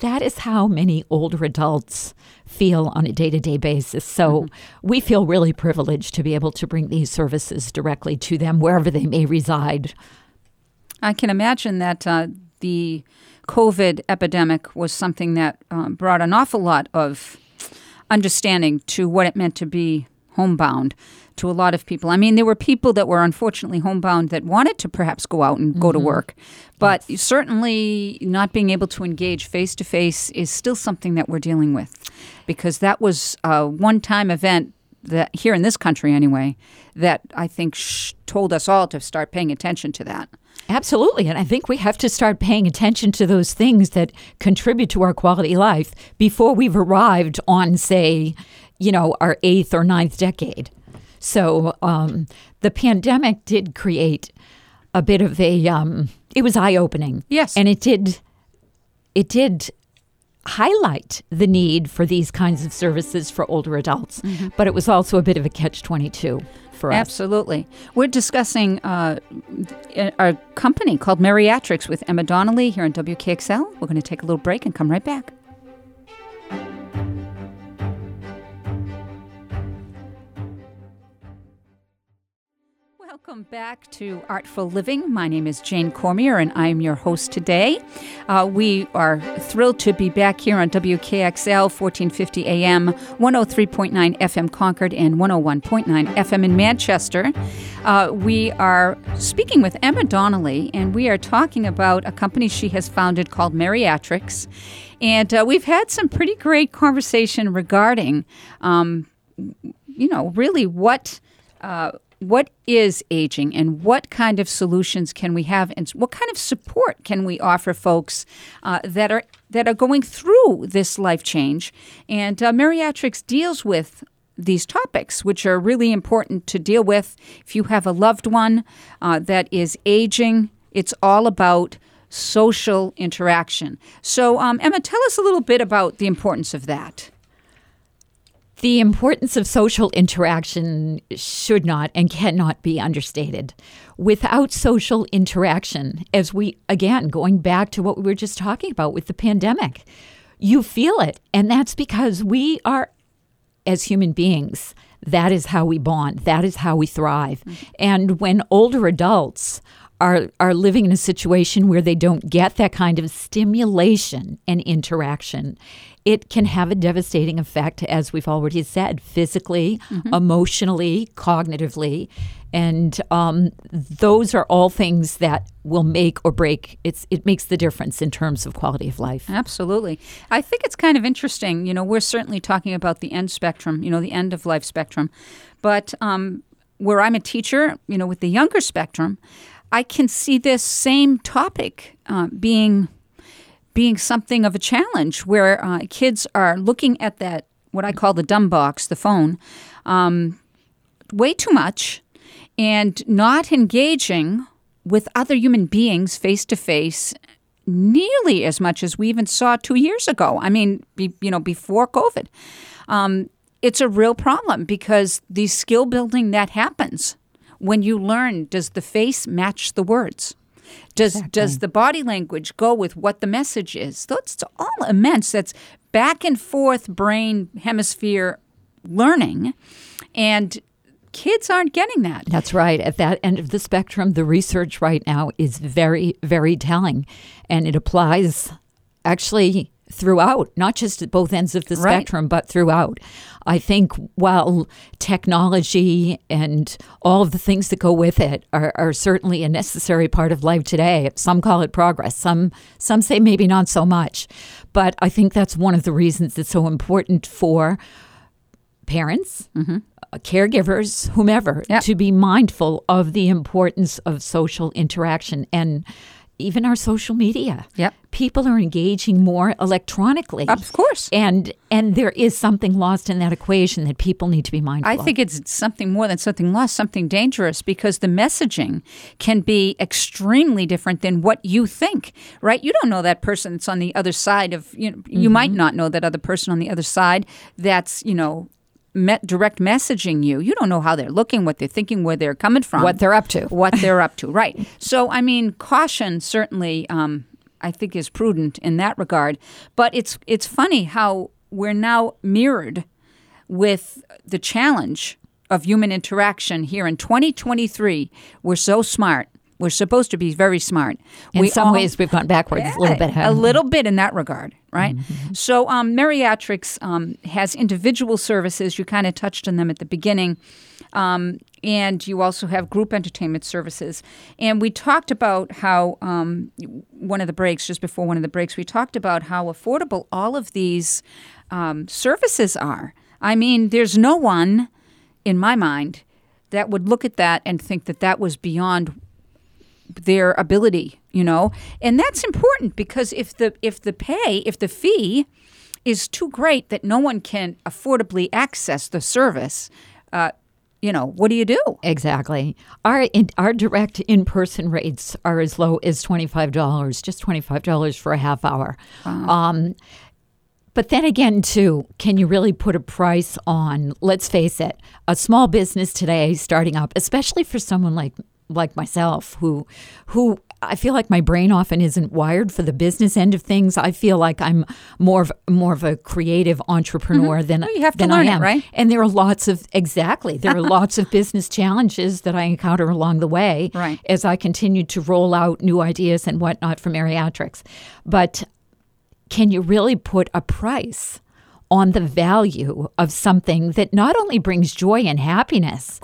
That 0.03 0.21
is 0.21 0.39
how 0.39 0.67
many 0.67 1.05
older 1.11 1.45
adults 1.45 2.13
feel 2.45 2.93
on 2.97 3.07
a 3.07 3.13
day 3.13 3.31
to 3.31 3.39
day 3.39 3.57
basis. 3.57 4.05
So 4.05 4.43
mm-hmm. 4.43 4.89
we 4.89 4.99
feel 4.99 5.27
really 5.27 5.53
privileged 5.53 6.13
to 6.15 6.25
be 6.25 6.35
able 6.35 6.51
to 6.53 6.67
bring 6.67 6.89
these 6.89 7.09
services 7.09 7.71
directly 7.71 8.17
to 8.17 8.37
them 8.37 8.59
wherever 8.59 8.91
they 8.91 9.07
may 9.07 9.27
reside. 9.27 9.95
I 11.03 11.13
can 11.13 11.31
imagine 11.31 11.79
that 11.79 12.05
uh, 12.05 12.27
the 12.59 13.05
COVID 13.47 14.01
epidemic 14.09 14.75
was 14.75 14.91
something 14.91 15.35
that 15.35 15.59
uh, 15.71 15.91
brought 15.91 16.21
an 16.21 16.33
awful 16.33 16.61
lot 16.61 16.89
of 16.93 17.37
understanding 18.11 18.81
to 18.81 19.09
what 19.09 19.27
it 19.27 19.37
meant 19.37 19.55
to 19.57 19.67
be 19.67 20.09
homebound 20.31 20.97
to 21.37 21.51
a 21.51 21.53
lot 21.53 21.75
of 21.75 21.87
people. 21.87 22.11
I 22.11 22.17
mean, 22.17 22.35
there 22.35 22.45
were 22.45 22.55
people 22.55 22.93
that 22.93 23.09
were 23.09 23.23
unfortunately 23.23 23.81
homebound 23.81 24.31
that 24.31 24.45
wanted 24.45 24.79
to 24.79 24.89
perhaps 24.89 25.27
go 25.27 25.43
out 25.43 25.59
and 25.59 25.73
mm-hmm. 25.73 25.81
go 25.81 25.93
to 25.93 25.99
mm-hmm. 25.99 26.07
work, 26.07 26.35
but 26.79 27.05
yes. 27.09 27.23
certainly 27.23 28.19
not 28.21 28.53
being 28.53 28.71
able 28.71 28.87
to 28.89 29.05
engage 29.05 29.47
face 29.47 29.75
to 29.77 29.85
face 29.85 30.31
is 30.31 30.51
still 30.51 30.77
something 30.77 31.15
that 31.15 31.29
we're 31.29 31.39
dealing 31.39 31.75
with 31.75 32.11
because 32.47 32.79
that 32.79 33.01
was 33.01 33.37
a 33.45 33.67
one 33.67 34.01
time 34.01 34.31
event 34.31 34.75
that 35.03 35.35
here 35.35 35.55
in 35.55 35.63
this 35.63 35.77
country 35.77 36.13
anyway 36.13 36.57
that 36.95 37.23
I 37.35 37.49
think 37.49 37.75
sh- 37.75 38.15
told 38.27 38.53
us 38.53 38.69
all 38.69 38.87
to 38.89 39.01
start 39.01 39.33
paying 39.33 39.51
attention 39.51 39.93
to 39.93 40.05
that. 40.05 40.29
Absolutely. 40.69 41.27
And 41.29 41.39
I 41.39 41.45
think 41.45 41.69
we 41.69 41.77
have 41.79 41.99
to 41.99 42.09
start 42.09 42.39
paying 42.39 42.67
attention 42.67 43.13
to 43.13 43.27
those 43.27 43.53
things 43.53 43.91
that 43.91 44.13
contribute 44.39 44.91
to 44.91 45.03
our 45.03 45.13
quality 45.13 45.57
life 45.57 45.93
before 46.19 46.55
we've 46.55 46.77
arrived 46.77 47.41
on, 47.49 47.77
say, 47.77 48.35
you 48.79 48.93
know, 48.93 49.17
our 49.21 49.39
eighth 49.43 49.75
or 49.75 49.85
ninth 49.85 50.17
decade. 50.17 50.71
So 51.23 51.77
um, 51.83 52.27
the 52.61 52.71
pandemic 52.71 53.45
did 53.45 53.77
create 53.77 54.33
a 54.93 55.03
bit 55.03 55.23
of 55.23 55.39
a, 55.39 55.69
um, 55.69 56.09
it 56.35 56.43
was 56.43 56.57
eye 56.57 56.75
opening. 56.75 57.25
Yes. 57.29 57.57
And 57.57 57.69
it 57.69 57.81
did, 57.81 58.19
it 59.15 59.29
did 59.29 59.71
highlight 60.47 61.23
the 61.31 61.47
need 61.47 61.89
for 61.89 62.05
these 62.05 62.33
kinds 62.33 62.65
of 62.65 62.73
services 62.73 63.31
for 63.31 63.49
older 63.49 63.77
adults. 63.77 64.21
Mm-hmm. 64.23 64.49
But 64.57 64.67
it 64.67 64.75
was 64.75 64.89
also 64.89 65.17
a 65.17 65.23
bit 65.23 65.37
of 65.37 65.47
a 65.47 65.49
catch 65.49 65.83
22 65.83 66.41
for 66.73 66.91
us. 66.91 66.97
Absolutely. 66.97 67.69
We're 67.95 68.09
discussing 68.09 68.81
uh, 68.81 69.21
our 70.19 70.35
company 70.57 70.99
called 70.99 71.21
Meriatrics 71.21 71.89
with 71.89 72.03
Emma 72.09 72.25
Donnelly 72.25 72.71
here 72.71 72.85
on 72.85 72.93
WKXL. 72.93 73.81
We're 73.81 73.87
going 73.87 73.95
to 73.95 74.03
take 74.03 74.23
a 74.23 74.27
little 74.27 74.39
break 74.39 74.67
and 74.67 74.75
come 74.75 74.91
right 74.91 75.05
back. 75.05 75.33
Welcome 83.33 83.51
back 83.51 83.91
to 83.93 84.21
Artful 84.29 84.69
Living. 84.69 85.11
My 85.11 85.27
name 85.27 85.47
is 85.47 85.63
Jane 85.63 85.91
Cormier, 85.91 86.37
and 86.37 86.53
I'm 86.55 86.83
your 86.83 86.97
host 86.97 87.33
today. 87.33 87.81
Uh, 88.29 88.47
we 88.53 88.87
are 88.93 89.23
thrilled 89.39 89.79
to 89.79 89.95
be 89.95 90.11
back 90.11 90.39
here 90.39 90.59
on 90.59 90.69
WKXL 90.69 91.71
1450 91.71 92.47
AM, 92.47 92.93
103.9 92.93 94.19
FM 94.19 94.53
Concord, 94.53 94.93
and 94.93 95.15
101.9 95.15 96.15
FM 96.15 96.45
in 96.45 96.57
Manchester. 96.57 97.33
Uh, 97.85 98.11
we 98.13 98.53
are 98.53 98.99
speaking 99.17 99.63
with 99.63 99.79
Emma 99.83 100.05
Donnelly, 100.05 100.71
and 100.75 100.95
we 100.95 101.09
are 101.09 101.17
talking 101.17 101.65
about 101.65 102.07
a 102.07 102.13
company 102.13 102.49
she 102.49 102.69
has 102.69 102.87
founded 102.87 103.31
called 103.31 103.55
Meriatrics. 103.55 104.47
And 105.01 105.33
uh, 105.33 105.43
we've 105.49 105.65
had 105.65 105.91
some 105.91 106.11
pretty 106.11 106.35
great 106.35 106.73
conversation 106.73 107.55
regarding, 107.55 108.27
um, 108.61 109.07
you 109.87 110.09
know, 110.09 110.29
really 110.35 110.67
what 110.67 111.19
uh, 111.63 111.93
what 112.23 112.51
is 112.67 113.05
aging 113.11 113.55
and 113.55 113.83
what 113.83 114.11
kind 114.11 114.39
of 114.39 114.49
solutions 114.49 115.13
can 115.13 115.35
we 115.35 115.43
have 115.45 115.73
and 115.77 115.89
what 115.91 116.11
kind 116.11 116.31
of 116.31 116.39
support 116.39 117.03
can 117.05 117.25
we 117.25 117.39
offer 117.41 117.75
folks 117.75 118.25
uh, 118.63 118.81
that 118.85 119.11
are 119.11 119.25
that 119.51 119.69
are 119.69 119.75
going 119.75 120.03
through 120.03 120.67
this 120.69 120.99
life 120.99 121.23
change 121.23 121.73
and 122.09 122.43
uh, 122.43 122.53
deals 123.27 123.65
with 123.65 124.05
these 124.39 124.67
topics, 124.67 125.25
which 125.25 125.45
are 125.47 125.59
really 125.59 125.93
important 125.93 126.47
to 126.49 126.59
deal 126.59 126.83
with. 126.83 127.17
If 127.45 127.55
you 127.55 127.65
have 127.65 127.87
a 127.87 127.93
loved 127.93 128.27
one 128.27 128.65
uh, 129.01 129.19
that 129.21 129.49
is 129.51 129.79
aging, 129.85 130.51
it's 130.73 130.95
all 131.03 131.27
about 131.27 131.79
social 132.09 132.93
interaction. 132.97 133.79
So, 134.03 134.39
um, 134.39 134.59
Emma, 134.63 134.81
tell 134.81 135.01
us 135.07 135.19
a 135.19 135.23
little 135.23 135.41
bit 135.41 135.61
about 135.61 135.99
the 135.99 136.07
importance 136.07 136.55
of 136.55 136.67
that. 136.67 137.11
The 138.63 138.79
importance 138.79 139.37
of 139.37 139.45
social 139.45 139.91
interaction 139.91 141.01
should 141.17 141.67
not 141.67 141.91
and 141.97 142.09
cannot 142.09 142.63
be 142.63 142.79
understated. 142.79 143.55
Without 143.99 144.53
social 144.53 145.05
interaction, 145.11 146.05
as 146.15 146.33
we, 146.33 146.59
again, 146.69 147.09
going 147.09 147.39
back 147.39 147.71
to 147.71 147.83
what 147.83 147.97
we 147.97 148.05
were 148.05 148.15
just 148.15 148.39
talking 148.39 148.71
about 148.71 148.95
with 148.95 149.07
the 149.07 149.15
pandemic, 149.15 149.83
you 150.39 150.63
feel 150.63 151.01
it. 151.01 151.19
And 151.35 151.51
that's 151.51 151.75
because 151.75 152.23
we 152.23 152.61
are, 152.65 152.93
as 153.67 153.83
human 153.83 154.13
beings, 154.13 154.77
that 155.05 155.33
is 155.33 155.47
how 155.47 155.65
we 155.65 155.79
bond, 155.79 156.21
that 156.21 156.45
is 156.45 156.57
how 156.57 156.77
we 156.77 156.87
thrive. 156.87 157.43
Mm-hmm. 157.45 157.67
And 157.81 158.21
when 158.21 158.43
older 158.49 158.87
adults 158.87 159.61
are 160.03 160.29
are 160.41 160.53
living 160.53 160.85
in 160.85 160.91
a 160.93 160.97
situation 160.97 161.69
where 161.69 161.81
they 161.81 161.95
don't 161.95 162.29
get 162.29 162.57
that 162.57 162.73
kind 162.73 162.99
of 162.99 163.09
stimulation 163.09 164.39
and 164.49 164.61
interaction 164.63 165.57
it 166.05 166.29
can 166.29 166.45
have 166.47 166.71
a 166.71 166.75
devastating 166.75 167.39
effect, 167.39 167.83
as 167.85 168.13
we've 168.13 168.29
already 168.29 168.63
said, 168.63 169.01
physically, 169.01 169.81
mm-hmm. 169.89 170.13
emotionally, 170.13 171.09
cognitively. 171.15 172.09
And 172.53 173.01
um, 173.11 173.51
those 173.73 174.35
are 174.35 174.45
all 174.51 174.69
things 174.69 175.19
that 175.19 175.51
will 175.63 175.85
make 175.85 176.19
or 176.25 176.33
break. 176.33 176.79
It's 176.85 177.07
it 177.11 177.25
makes 177.25 177.47
the 177.47 177.57
difference 177.57 178.03
in 178.03 178.11
terms 178.11 178.45
of 178.45 178.53
quality 178.53 178.89
of 178.89 178.99
life. 178.99 179.31
Absolutely, 179.31 179.99
I 180.31 180.43
think 180.43 180.63
it's 180.65 180.77
kind 180.77 180.99
of 180.99 181.05
interesting. 181.05 181.67
You 181.67 181.73
know, 181.73 181.85
we're 181.85 182.01
certainly 182.01 182.41
talking 182.41 182.75
about 182.75 183.01
the 183.01 183.13
end 183.13 183.31
spectrum. 183.31 183.83
You 183.83 183.91
know, 183.91 184.01
the 184.01 184.13
end 184.13 184.35
of 184.35 184.45
life 184.45 184.65
spectrum, 184.65 185.09
but 185.63 185.95
um, 186.03 186.43
where 186.77 187.01
I'm 187.01 187.15
a 187.15 187.21
teacher, 187.21 187.79
you 187.87 187.97
know, 187.97 188.07
with 188.07 188.21
the 188.21 188.29
younger 188.29 188.61
spectrum, 188.61 189.17
I 189.71 189.83
can 189.83 190.07
see 190.07 190.37
this 190.37 190.63
same 190.63 191.21
topic 191.21 191.97
uh, 192.07 192.27
being 192.27 192.89
being 193.75 193.97
something 193.97 194.45
of 194.45 194.55
a 194.55 194.59
challenge 194.59 195.27
where 195.27 195.65
uh, 195.65 195.81
kids 195.89 196.27
are 196.35 196.57
looking 196.59 197.01
at 197.01 197.19
that 197.19 197.47
what 197.71 197.85
I 197.85 197.93
call 197.93 198.15
the 198.15 198.23
dumb 198.23 198.49
box, 198.49 198.87
the 198.87 198.97
phone, 198.97 199.39
um, 199.87 200.39
way 201.13 201.33
too 201.35 201.51
much, 201.53 202.03
and 202.59 203.07
not 203.09 203.51
engaging 203.51 204.47
with 204.85 205.09
other 205.15 205.35
human 205.35 205.67
beings 205.67 206.17
face 206.17 206.45
to 206.47 206.57
face 206.57 207.15
nearly 207.67 208.45
as 208.45 208.61
much 208.61 208.83
as 208.83 208.99
we 208.99 209.09
even 209.09 209.27
saw 209.27 209.57
two 209.57 209.77
years 209.77 210.09
ago. 210.09 210.39
I 210.43 210.51
mean, 210.51 210.85
be, 210.97 211.15
you 211.21 211.31
know, 211.31 211.41
before 211.41 211.87
COVID. 211.87 212.27
Um, 212.89 213.31
it's 213.63 213.81
a 213.81 213.89
real 213.89 214.15
problem 214.15 214.65
because 214.65 215.23
the 215.31 215.47
skill 215.47 215.87
building 215.87 216.33
that 216.33 216.51
happens 216.51 217.17
when 217.59 217.83
you 217.83 217.97
learn 217.97 218.47
does 218.47 218.71
the 218.71 218.83
face 218.83 219.27
match 219.27 219.75
the 219.75 219.85
words? 219.85 220.35
Does 220.95 221.15
Exactly. 221.17 221.31
does 221.31 221.59
the 221.59 221.69
body 221.69 222.03
language 222.03 222.57
go 222.57 222.75
with 222.75 222.97
what 222.97 223.21
the 223.21 223.27
message 223.27 223.77
is? 223.77 224.07
That's 224.07 224.43
all 224.59 224.87
immense. 224.89 225.33
That's 225.33 225.55
back 225.91 226.25
and 226.25 226.41
forth 226.41 226.89
brain 226.89 227.49
hemisphere 227.63 228.39
learning, 228.85 229.55
and 230.15 230.59
kids 231.13 231.51
aren't 231.51 231.73
getting 231.73 232.03
that. 232.03 232.25
That's 232.27 232.55
right. 232.55 232.81
At 232.81 232.97
that 232.97 233.21
end 233.23 233.39
of 233.39 233.51
the 233.51 233.59
spectrum, 233.59 234.13
the 234.13 234.25
research 234.25 234.81
right 234.81 235.03
now 235.07 235.31
is 235.39 235.59
very, 235.59 236.15
very 236.23 236.57
telling. 236.57 237.07
And 237.49 237.67
it 237.69 237.77
applies 237.77 238.51
actually 239.05 239.72
throughout, 239.93 240.51
not 240.57 240.75
just 240.75 241.03
at 241.03 241.11
both 241.11 241.33
ends 241.33 241.55
of 241.55 241.67
the 241.67 241.77
Right. 241.77 241.97
spectrum, 241.97 242.27
but 242.27 242.49
throughout. 242.49 242.99
I 243.47 243.59
think 243.59 243.93
while 244.15 244.67
technology 244.99 246.19
and 246.31 246.77
all 247.03 247.23
of 247.23 247.31
the 247.31 247.39
things 247.39 247.69
that 247.69 247.79
go 247.79 247.93
with 247.93 248.19
it 248.21 248.45
are, 248.53 248.73
are 248.77 248.93
certainly 248.93 249.45
a 249.45 249.49
necessary 249.49 250.09
part 250.09 250.33
of 250.33 250.43
life 250.45 250.65
today, 250.65 251.11
some 251.17 251.41
call 251.41 251.61
it 251.63 251.73
progress, 251.73 252.17
some 252.17 252.51
some 252.79 253.03
say 253.03 253.21
maybe 253.21 253.47
not 253.47 253.69
so 253.69 253.85
much. 253.85 254.27
But 254.73 254.95
I 255.01 255.09
think 255.09 255.33
that's 255.35 255.57
one 255.57 255.75
of 255.75 255.83
the 255.83 255.93
reasons 255.93 256.39
it's 256.39 256.51
so 256.51 256.67
important 256.67 257.27
for 257.27 257.79
parents, 258.87 259.49
uh, 259.57 260.19
caregivers, 260.19 261.09
whomever, 261.11 261.53
Mm-hmm. 261.63 261.73
Yep. 261.73 261.83
to 261.85 261.95
be 261.95 262.13
mindful 262.13 262.85
of 262.89 263.13
the 263.13 263.29
importance 263.29 263.99
of 264.01 264.23
social 264.23 264.71
interaction 264.73 265.47
and 265.53 265.85
even 266.43 266.65
our 266.65 266.77
social 266.77 267.15
media. 267.15 267.67
Yep. 267.77 267.95
People 268.11 268.47
are 268.47 268.59
engaging 268.59 269.25
more 269.25 269.55
electronically. 269.59 270.47
Of 270.49 270.73
course. 270.73 271.09
And 271.13 271.53
and 271.71 271.95
there 271.95 272.11
is 272.11 272.37
something 272.37 272.79
lost 272.79 273.09
in 273.09 273.19
that 273.21 273.33
equation 273.33 273.85
that 273.85 273.97
people 273.99 274.29
need 274.29 274.45
to 274.45 274.53
be 274.53 274.61
mindful 274.61 274.91
I 274.91 274.95
of. 274.97 275.05
think 275.05 275.19
it's 275.19 275.51
something 275.51 275.91
more 275.91 276.07
than 276.09 276.19
something 276.19 276.53
lost, 276.53 276.77
something 276.77 277.09
dangerous 277.09 277.63
because 277.63 277.99
the 277.99 278.09
messaging 278.09 278.83
can 279.19 279.41
be 279.41 279.77
extremely 279.81 280.67
different 280.67 281.01
than 281.01 281.23
what 281.23 281.43
you 281.45 281.67
think, 281.67 282.13
right? 282.43 282.63
You 282.63 282.73
don't 282.81 282.91
know 282.91 283.03
that 283.03 283.23
person 283.23 283.53
that's 283.53 283.69
on 283.69 283.79
the 283.79 283.95
other 283.95 284.13
side 284.13 284.53
of, 284.53 284.75
you 284.75 284.91
know, 284.91 285.03
you 285.09 285.31
might 285.31 285.51
mm-hmm. 285.51 285.59
not 285.59 285.75
know 285.75 285.89
that 285.89 286.05
other 286.05 286.19
person 286.19 286.53
on 286.53 286.59
the 286.59 286.69
other 286.69 286.83
side 286.83 287.25
that's, 287.57 288.03
you 288.05 288.15
know, 288.15 288.49
met 288.95 289.27
direct 289.27 289.59
messaging 289.59 290.25
you. 290.25 290.41
You 290.41 290.55
don't 290.55 290.69
know 290.69 290.81
how 290.81 290.97
they're 290.97 291.11
looking, 291.11 291.45
what 291.45 291.59
they're 291.59 291.69
thinking, 291.69 292.05
where 292.05 292.17
they're 292.17 292.35
coming 292.35 292.63
from, 292.63 292.83
what 292.83 292.99
they're 292.99 293.15
up 293.15 293.29
to. 293.29 293.47
what 293.49 293.75
they're 293.81 294.01
up 294.01 294.17
to, 294.17 294.31
right? 294.31 294.67
So, 294.79 295.11
I 295.11 295.21
mean, 295.21 295.53
caution 295.53 296.21
certainly, 296.21 296.89
um, 296.89 297.27
I 297.61 297.71
think, 297.71 297.97
is 297.97 298.09
prudent 298.09 298.59
in 298.59 298.77
that 298.79 298.99
regard. 298.99 299.39
But 299.77 299.95
it's 299.95 300.19
it's 300.27 300.47
funny 300.47 300.85
how 300.85 301.31
we're 301.51 301.75
now 301.75 302.15
mirrored 302.23 302.85
with 303.49 304.03
the 304.25 304.39
challenge 304.39 305.19
of 305.51 305.65
human 305.65 305.93
interaction 305.93 306.65
here 306.65 306.87
in 306.87 306.97
2023. 306.97 308.11
We're 308.43 308.57
so 308.57 308.81
smart. 308.81 309.29
We're 309.63 309.71
supposed 309.71 310.11
to 310.11 310.17
be 310.17 310.35
very 310.35 310.59
smart. 310.59 310.99
In 311.33 311.41
We 311.41 311.49
some 311.49 311.69
all- 311.69 311.73
ways, 311.73 311.97
we've 311.97 312.11
gone 312.11 312.27
backwards 312.27 312.65
a 312.75 312.81
little 312.81 312.97
bit. 312.97 313.17
a 313.17 313.31
little 313.31 313.63
bit 313.63 313.87
in 313.87 313.95
that 313.95 314.13
regard, 314.13 314.57
right? 314.73 314.97
Mm-hmm. 314.97 315.35
So, 315.35 315.69
um, 315.69 315.97
um, 316.83 317.15
has 317.25 317.55
individual 317.55 318.17
services. 318.17 318.77
You 318.77 318.85
kind 318.85 319.07
of 319.07 319.15
touched 319.15 319.47
on 319.47 319.55
them 319.55 319.71
at 319.71 319.79
the 319.79 319.85
beginning. 319.85 320.37
Um, 320.95 321.39
and 321.63 322.05
you 322.05 322.23
also 322.23 322.49
have 322.49 322.71
group 322.71 322.93
entertainment 322.93 323.45
services. 323.45 324.03
And 324.37 324.61
we 324.61 324.69
talked 324.69 325.13
about 325.13 325.53
how, 325.53 325.97
um, 326.03 326.51
one 326.91 327.21
of 327.21 327.29
the 327.29 327.33
breaks, 327.33 327.69
just 327.69 327.81
before 327.81 328.05
one 328.05 328.17
of 328.17 328.23
the 328.23 328.29
breaks, 328.29 328.57
we 328.57 328.65
talked 328.65 328.97
about 328.97 329.23
how 329.23 329.45
affordable 329.45 330.09
all 330.11 330.35
of 330.35 330.53
these 330.55 331.05
um, 331.53 331.87
services 331.87 332.57
are. 332.57 332.95
I 333.21 333.37
mean, 333.37 333.69
there's 333.69 333.97
no 333.97 334.17
one, 334.17 334.69
in 335.25 335.39
my 335.39 335.55
mind, 335.55 336.03
that 336.51 336.69
would 336.69 336.89
look 336.89 337.05
at 337.05 337.17
that 337.17 337.43
and 337.47 337.63
think 337.63 337.85
that 337.85 338.01
that 338.01 338.19
was 338.19 338.37
beyond 338.37 339.01
their 339.95 340.33
ability, 340.39 341.01
you 341.11 341.25
know? 341.25 341.53
And 341.81 341.99
that's 341.99 342.25
important 342.25 342.77
because 342.77 343.13
if 343.13 343.37
the 343.37 343.55
if 343.63 343.81
the 343.81 343.93
pay, 343.93 344.43
if 344.47 344.59
the 344.59 344.69
fee 344.69 345.27
is 345.85 346.09
too 346.09 346.31
great 346.31 346.69
that 346.69 346.85
no 346.85 346.99
one 346.99 347.21
can 347.21 347.57
affordably 347.67 348.29
access 348.33 348.89
the 348.89 349.01
service, 349.01 349.71
uh, 350.13 350.31
you 350.81 350.93
know, 350.93 351.07
what 351.07 351.29
do 351.29 351.37
you 351.37 351.45
do? 351.45 351.61
Exactly. 351.83 352.57
Our 352.85 353.03
in, 353.03 353.29
our 353.39 353.53
direct 353.53 354.01
in 354.01 354.25
person 354.25 354.71
rates 354.71 355.17
are 355.25 355.39
as 355.41 355.59
low 355.59 355.77
as 355.79 356.03
twenty 356.03 356.27
five 356.27 356.51
dollars, 356.51 357.01
just 357.01 357.21
twenty 357.21 357.41
five 357.41 357.63
dollars 357.63 357.97
for 357.97 358.13
a 358.13 358.19
half 358.19 358.45
hour. 358.45 358.77
Um, 359.05 359.77
but 360.75 360.89
then 360.89 361.05
again, 361.05 361.43
too, 361.43 361.87
can 361.99 362.17
you 362.17 362.27
really 362.27 362.53
put 362.53 362.75
a 362.75 362.81
price 362.81 363.37
on? 363.47 363.93
Let's 364.01 364.29
face 364.29 364.59
it, 364.59 364.81
a 365.07 365.15
small 365.15 365.47
business 365.47 365.93
today 365.93 366.35
starting 366.35 366.77
up, 366.77 366.93
especially 366.97 367.45
for 367.45 367.59
someone 367.59 367.95
like 367.95 368.15
like 368.53 368.77
myself, 368.77 369.35
who 369.41 369.67
who 370.07 370.39
I 370.63 370.77
feel 370.77 370.95
like 370.95 371.11
my 371.11 371.21
brain 371.21 371.51
often 371.51 371.81
isn't 371.81 372.13
wired 372.13 372.53
for 372.53 372.63
the 372.63 372.73
business 372.73 373.17
end 373.17 373.35
of 373.35 373.43
things. 373.43 373.77
I 373.77 373.91
feel 373.91 374.17
like 374.17 374.41
I'm 374.41 374.65
more 374.99 375.23
of 375.23 375.33
more 375.51 375.73
of 375.73 375.83
a 375.83 375.97
creative 375.97 376.63
entrepreneur 376.69 377.39
mm-hmm. 377.39 377.47
than 377.49 377.61
Well, 377.63 377.75
you 377.75 377.83
have 377.83 377.95
to 377.95 377.99
than 377.99 378.11
learn 378.11 378.29
I 378.29 378.33
it, 378.33 378.35
am. 378.35 378.43
right? 378.43 378.65
And 378.73 378.91
there 378.91 379.01
are 379.01 379.09
lots 379.09 379.49
of 379.49 379.67
exactly 379.73 380.37
there 380.37 380.57
are 380.57 380.63
lots 380.63 380.99
of 380.99 381.11
business 381.11 381.49
challenges 381.49 382.21
that 382.23 382.35
I 382.35 382.45
encounter 382.45 382.89
along 382.89 383.19
the 383.21 383.29
way 383.29 383.71
Right. 383.75 383.99
as 384.09 384.25
I 384.25 384.37
continue 384.37 384.85
to 384.85 385.01
roll 385.01 385.35
out 385.35 385.61
new 385.61 385.81
ideas 385.81 386.27
and 386.29 386.41
whatnot 386.41 386.79
from 386.79 386.93
Meriatrics. 386.93 387.63
But 388.07 388.45
can 389.31 389.51
you 389.51 389.61
really 389.63 389.97
put 389.97 390.31
a 390.35 390.41
price 390.41 391.21
on 391.79 391.93
the 391.93 392.01
value 392.01 392.89
of 392.99 393.11
something 393.11 393.71
that 393.73 393.93
not 393.95 394.15
only 394.23 394.39
brings 394.39 394.75
joy 394.75 395.01
and 395.01 395.19
happiness 395.19 395.99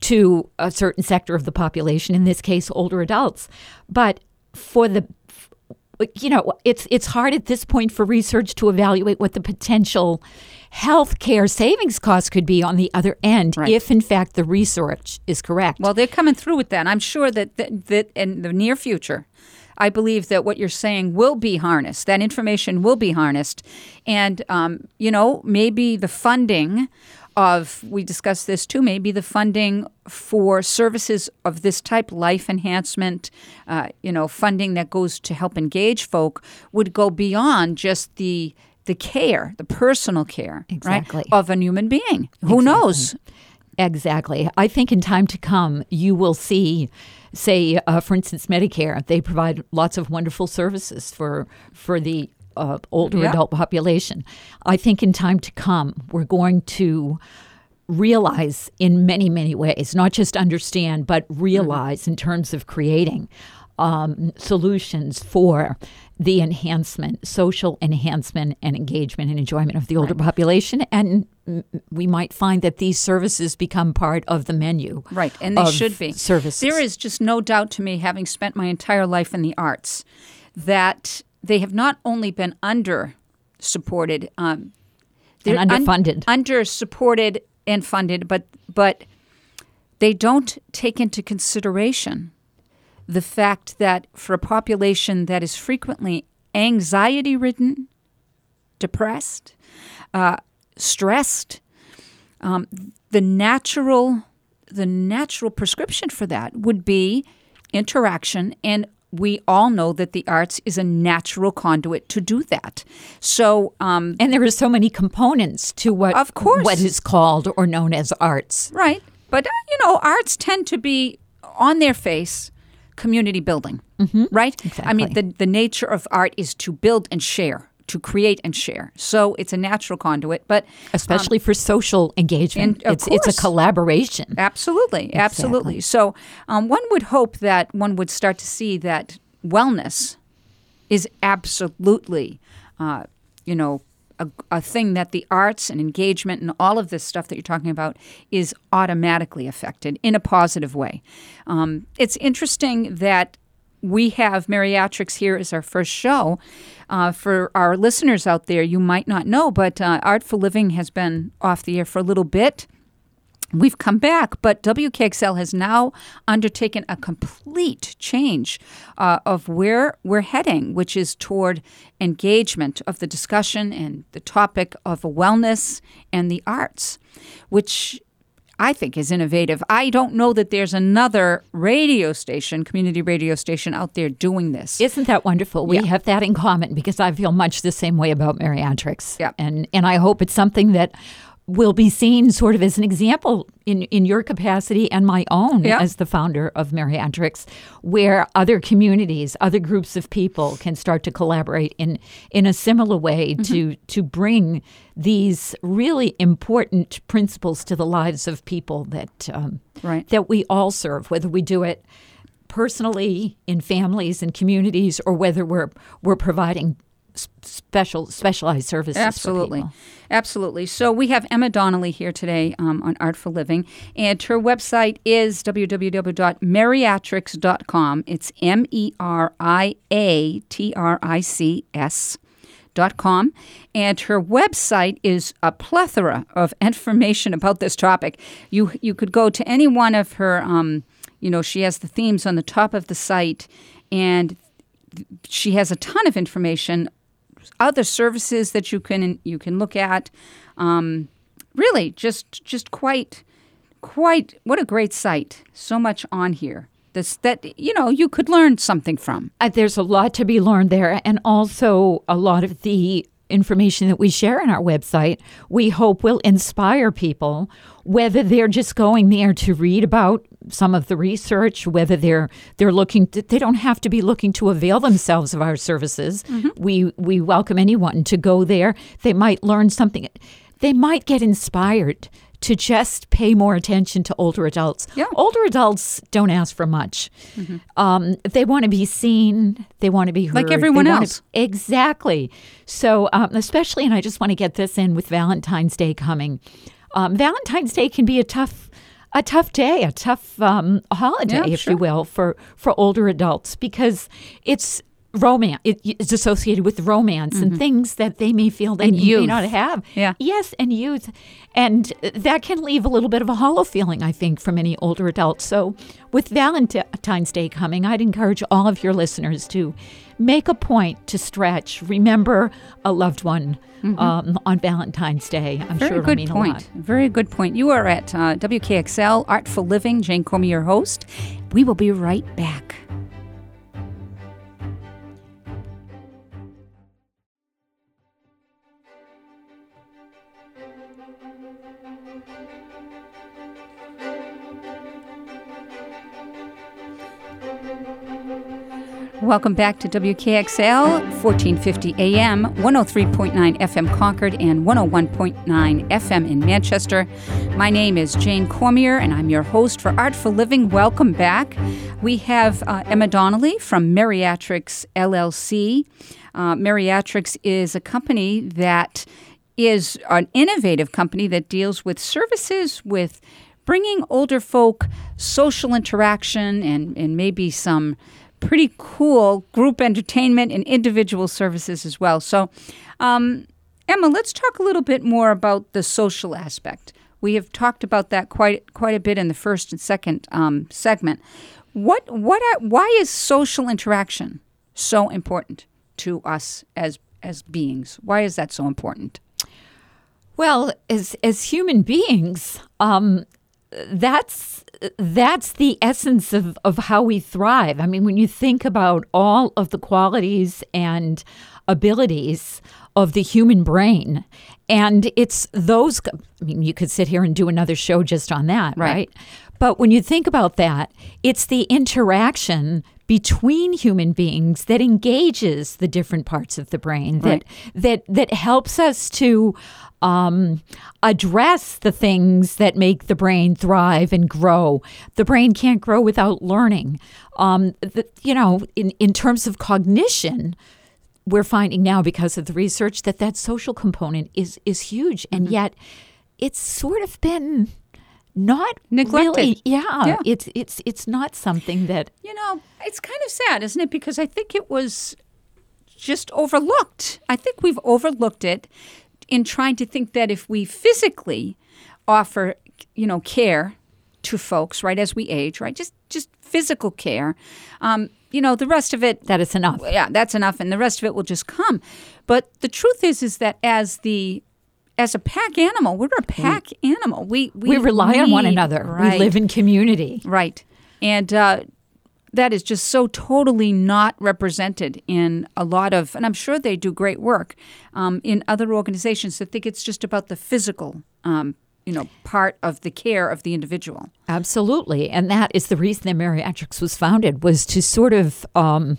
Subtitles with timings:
[0.00, 3.48] to a certain sector of the population, in this case, older adults,
[3.88, 4.20] but
[4.54, 5.02] for the
[6.14, 10.20] you know, it's it's hard at this point for research to evaluate what the potential
[10.70, 13.68] health care savings costs could be on the other end Right.
[13.68, 15.78] if in fact the research is correct.
[15.80, 16.80] Well, they're coming through with that.
[16.80, 19.26] and I'm sure that, that that in the near future,
[19.82, 22.06] I believe that what you're saying will be harnessed.
[22.06, 23.66] That information will be harnessed,
[24.06, 26.88] and um, you know maybe the funding
[27.36, 28.82] of we discussed this too.
[28.82, 33.30] Maybe the funding for services of this type, life enhancement,
[33.66, 38.54] uh, you know, funding that goes to help engage folk, would go beyond just the
[38.84, 41.18] the care, the personal care, Exactly.
[41.18, 42.28] right, of a human being.
[42.44, 43.14] Who knows?
[43.78, 44.48] Exactly.
[44.56, 46.90] I think in time to come, you will see,
[47.32, 49.04] say, uh, for instance, Medicare.
[49.06, 53.30] They provide lots of wonderful services for for the uh, older Yeah.
[53.30, 54.24] adult population.
[54.66, 57.18] I think in time to come, we're going to
[57.88, 63.28] realize in many many ways, not just understand, but realize in terms of creating
[63.78, 65.78] um, solutions for
[66.20, 70.82] the enhancement, social enhancement, and engagement and enjoyment of the older population.
[70.92, 71.26] And
[71.90, 75.02] we might find that these services become part of the menu.
[75.10, 76.12] Right, and they should be.
[76.12, 76.60] services.
[76.60, 80.04] There is just no doubt to me, having spent my entire life in the arts,
[80.56, 83.14] that they have not only been under
[83.58, 84.72] supported, um,
[85.44, 86.24] they're un- underfunded.
[86.28, 89.04] under supported and funded, but but
[89.98, 92.32] they don't take into consideration
[93.06, 96.24] the fact that for a population that is frequently
[96.54, 97.88] anxiety ridden,
[98.78, 99.54] depressed,
[100.14, 100.36] uh,
[100.76, 101.60] stressed,
[102.40, 102.66] um,
[103.10, 104.22] the natural
[104.66, 107.26] the natural prescription for that would be
[107.74, 112.82] interaction and we all know that the arts is a natural conduit to do that.
[113.20, 117.48] So, um, and there are so many components to what, of course, what is called
[117.56, 119.02] or known as arts, right?
[119.30, 121.18] But uh, you know, arts tend to be
[121.56, 122.50] on their face
[122.96, 124.24] community building, mm-hmm.
[124.30, 124.54] right?
[124.64, 124.84] Exactly.
[124.86, 128.56] I mean, the the nature of art is to build and share to create and
[128.56, 128.92] share.
[128.96, 133.40] So it's a natural conduit, but especially um, for social engagement, it's course, it's a
[133.40, 134.34] collaboration.
[134.38, 135.20] Absolutely, exactly.
[135.20, 135.80] absolutely.
[135.80, 136.14] So
[136.48, 140.16] um, one would hope that one would start to see that wellness
[140.88, 142.40] is absolutely,
[142.78, 143.04] uh,
[143.44, 143.82] you know.
[144.18, 147.42] A, a thing that the arts and engagement and all of this stuff that you're
[147.42, 147.96] talking about
[148.30, 151.02] is automatically affected in a positive way.
[151.48, 153.36] Um, it's interesting that
[153.82, 156.38] we have Meriatrics here as our first show.
[156.88, 160.90] Uh, for our listeners out there, you might not know, but uh, Artful Living has
[160.90, 162.66] been off the air for a little bit.
[163.52, 165.92] We've come back, but WKXL has now
[166.26, 168.58] undertaken a complete change
[168.96, 171.62] uh, of where we're heading, which is toward
[172.00, 176.98] engagement of the discussion and the topic of wellness and the arts,
[177.50, 178.00] which
[178.62, 179.60] I think is innovative.
[179.68, 184.80] I don't know that there's another radio station, community radio station out there doing this.
[184.80, 185.66] Isn't that wonderful?
[185.66, 185.86] We yeah.
[185.86, 189.18] have that in common because I feel much the same way about Meriatrics.
[189.18, 189.32] Yeah.
[189.36, 190.94] And and I hope it's something that
[191.46, 195.64] will be seen sort of as an example in, in your capacity and my own
[195.64, 195.80] yeah.
[195.80, 197.46] as the founder of Meriatrics,
[197.82, 201.98] where other communities, other groups of people can start to collaborate in,
[202.30, 203.42] in a similar way mm-hmm.
[203.42, 204.62] to, to bring
[204.96, 210.08] these really important principles to the lives of people that, um, right.
[210.08, 211.84] that we all serve, whether we do it
[212.46, 215.70] personally in families and communities or whether we're,
[216.02, 216.76] we're providing
[217.14, 219.00] special specialized services.
[219.00, 219.64] Absolutely,
[220.10, 220.66] absolutely.
[220.66, 223.64] So we have Emma Donnelly here today um, on Artful Living,
[223.96, 228.04] and her website is www.meriatrics.com.
[228.06, 232.18] It's M E R I A T R I C S.
[232.74, 233.34] Dot com,
[233.74, 238.18] and her website is a plethora of information about this topic.
[238.48, 240.82] You you could go to any one of her, um,
[241.20, 243.46] you know, she has the themes on the top of the site,
[243.90, 244.38] and
[245.28, 246.88] she has a ton of information
[247.60, 250.10] other services that you can you can look at.
[250.56, 251.08] Um,
[251.54, 253.24] really, just just quite
[253.80, 255.42] quite what a great site.
[255.52, 256.68] So much on here.
[256.92, 259.30] This that you know you could learn something from.
[259.40, 263.88] Uh, there's a lot to be learned there, and also a lot of the information
[263.88, 267.50] that we share on our website, we hope will inspire people,
[267.84, 272.72] whether they're just going there to read about some of the research, whether they're they're
[272.72, 276.22] looking to, they don't have to be looking to avail themselves of our services.
[276.24, 276.48] Mm-hmm.
[276.56, 278.74] We we welcome anyone to go there.
[279.02, 280.08] They might learn something.
[280.60, 282.08] They might get inspired
[282.42, 284.86] to just pay more attention to older adults.
[284.94, 285.06] Yeah.
[285.14, 287.10] Older adults don't ask for much.
[287.36, 287.58] Mm-hmm.
[287.76, 289.64] Um, they want to be seen.
[289.80, 290.34] They want to be heard.
[290.34, 291.18] Like everyone else.
[291.18, 292.30] To, exactly.
[292.66, 296.40] So, um, especially, and I just want to get this in with Valentine's Day coming.
[296.94, 298.68] Um, Valentine's Day can be a tough
[299.14, 301.72] a tough day, a tough um, holiday, yeah, if sure.
[301.72, 304.08] you will, for for older adults because
[304.44, 304.82] it's
[305.14, 305.60] romance.
[305.64, 307.44] It, it's associated with romance mm-hmm.
[307.44, 309.84] and things that they may feel they may not have.
[309.94, 310.14] Yeah.
[310.18, 311.10] Yes, and youth,
[311.54, 314.76] and that can leave a little bit of a hollow feeling, I think, for many
[314.78, 315.44] older adults.
[315.44, 315.74] So,
[316.12, 319.74] with Valentine's Day coming, I'd encourage all of your listeners to
[320.18, 321.82] make a point to stretch.
[321.82, 322.50] Remember
[322.84, 323.98] a loved one mm-hmm.
[323.98, 325.64] um, on Valentine's Day.
[325.68, 326.70] I'm Very sure good mean a point.
[326.74, 327.56] Very good point.
[327.56, 330.02] You are at uh, WKXL Artful Living.
[330.02, 331.06] Jane Cormier, your host.
[331.52, 332.74] We will be right back.
[349.22, 357.06] Welcome back to WKXL, 1450 AM, 103.9 FM Concord, and 101.9 FM in Manchester.
[357.54, 360.70] My name is Jane Cormier, and I'm your host for Artful Living.
[360.70, 361.56] Welcome back.
[362.02, 365.86] We have uh, Emma Donnelly from Meriatrics LLC.
[366.34, 366.56] Uh,
[367.44, 369.04] is a company that
[369.56, 373.20] is an innovative company that deals with services with
[373.64, 377.96] bringing older folk social interaction and, and maybe some
[378.46, 382.20] pretty cool group entertainment and individual services as well.
[382.20, 382.50] So,
[383.00, 383.46] um,
[383.88, 386.92] Emma, let's talk a little bit more about the social aspect.
[387.20, 390.66] We have talked about that quite quite a bit in the first and second um,
[390.70, 391.20] segment.
[391.72, 394.40] What what are, why is social interaction
[394.74, 395.66] so important
[395.98, 397.98] to us as as beings?
[398.02, 399.20] Why is that so important?
[400.36, 403.24] Well, as as human beings, um,
[403.88, 404.64] that's
[404.98, 407.80] that's the essence of, of how we thrive.
[407.80, 411.22] I mean, when you think about all of the qualities and
[411.68, 412.60] abilities
[412.96, 414.24] of the human brain,
[414.68, 418.46] and it's those, I mean, you could sit here and do another show just on
[418.46, 418.92] that, right?
[418.92, 419.10] right?
[419.58, 420.92] But when you think about that,
[421.22, 427.28] it's the interaction between human beings that engages the different parts of the brain that
[427.28, 427.44] right.
[427.74, 429.54] that that helps us to
[430.02, 430.62] um,
[431.02, 434.82] address the things that make the brain thrive and grow.
[435.14, 437.00] The brain can't grow without learning.
[437.36, 440.54] Um, the, you know, in, in terms of cognition,
[441.24, 445.44] we're finding now because of the research that that social component is is huge, and
[445.44, 445.54] mm-hmm.
[445.54, 445.74] yet
[446.38, 447.68] it's sort of been
[448.34, 449.36] not neglected.
[449.36, 452.60] Really, yeah, yeah, it's it's it's not something that you know.
[452.84, 453.90] It's kind of sad, isn't it?
[453.90, 455.14] Because I think it was
[455.96, 457.20] just overlooked.
[457.28, 458.66] I think we've overlooked it
[459.28, 461.56] in trying to think that if we physically
[462.06, 462.54] offer,
[462.94, 463.74] you know, care
[464.22, 467.34] to folks, right, as we age, right, just just physical care,
[467.80, 469.80] um, you know, the rest of it that is enough.
[469.82, 471.80] Yeah, that's enough, and the rest of it will just come.
[472.26, 474.42] But the truth is, is that as the
[474.98, 477.24] as a pack animal, we're a pack we, animal.
[477.24, 478.84] We we, we rely need, on one another.
[478.84, 479.14] Right.
[479.14, 480.22] We live in community.
[480.24, 480.64] Right,
[481.00, 481.60] and uh,
[482.32, 486.76] that is just so totally not represented in a lot of, and I'm sure they
[486.76, 487.54] do great work
[487.94, 491.02] um, in other organizations that think it's just about the physical.
[491.24, 491.54] Um,
[491.84, 494.08] you know, part of the care of the individual.
[494.28, 498.98] Absolutely, and that is the reason that Meriatrics was founded was to sort of um,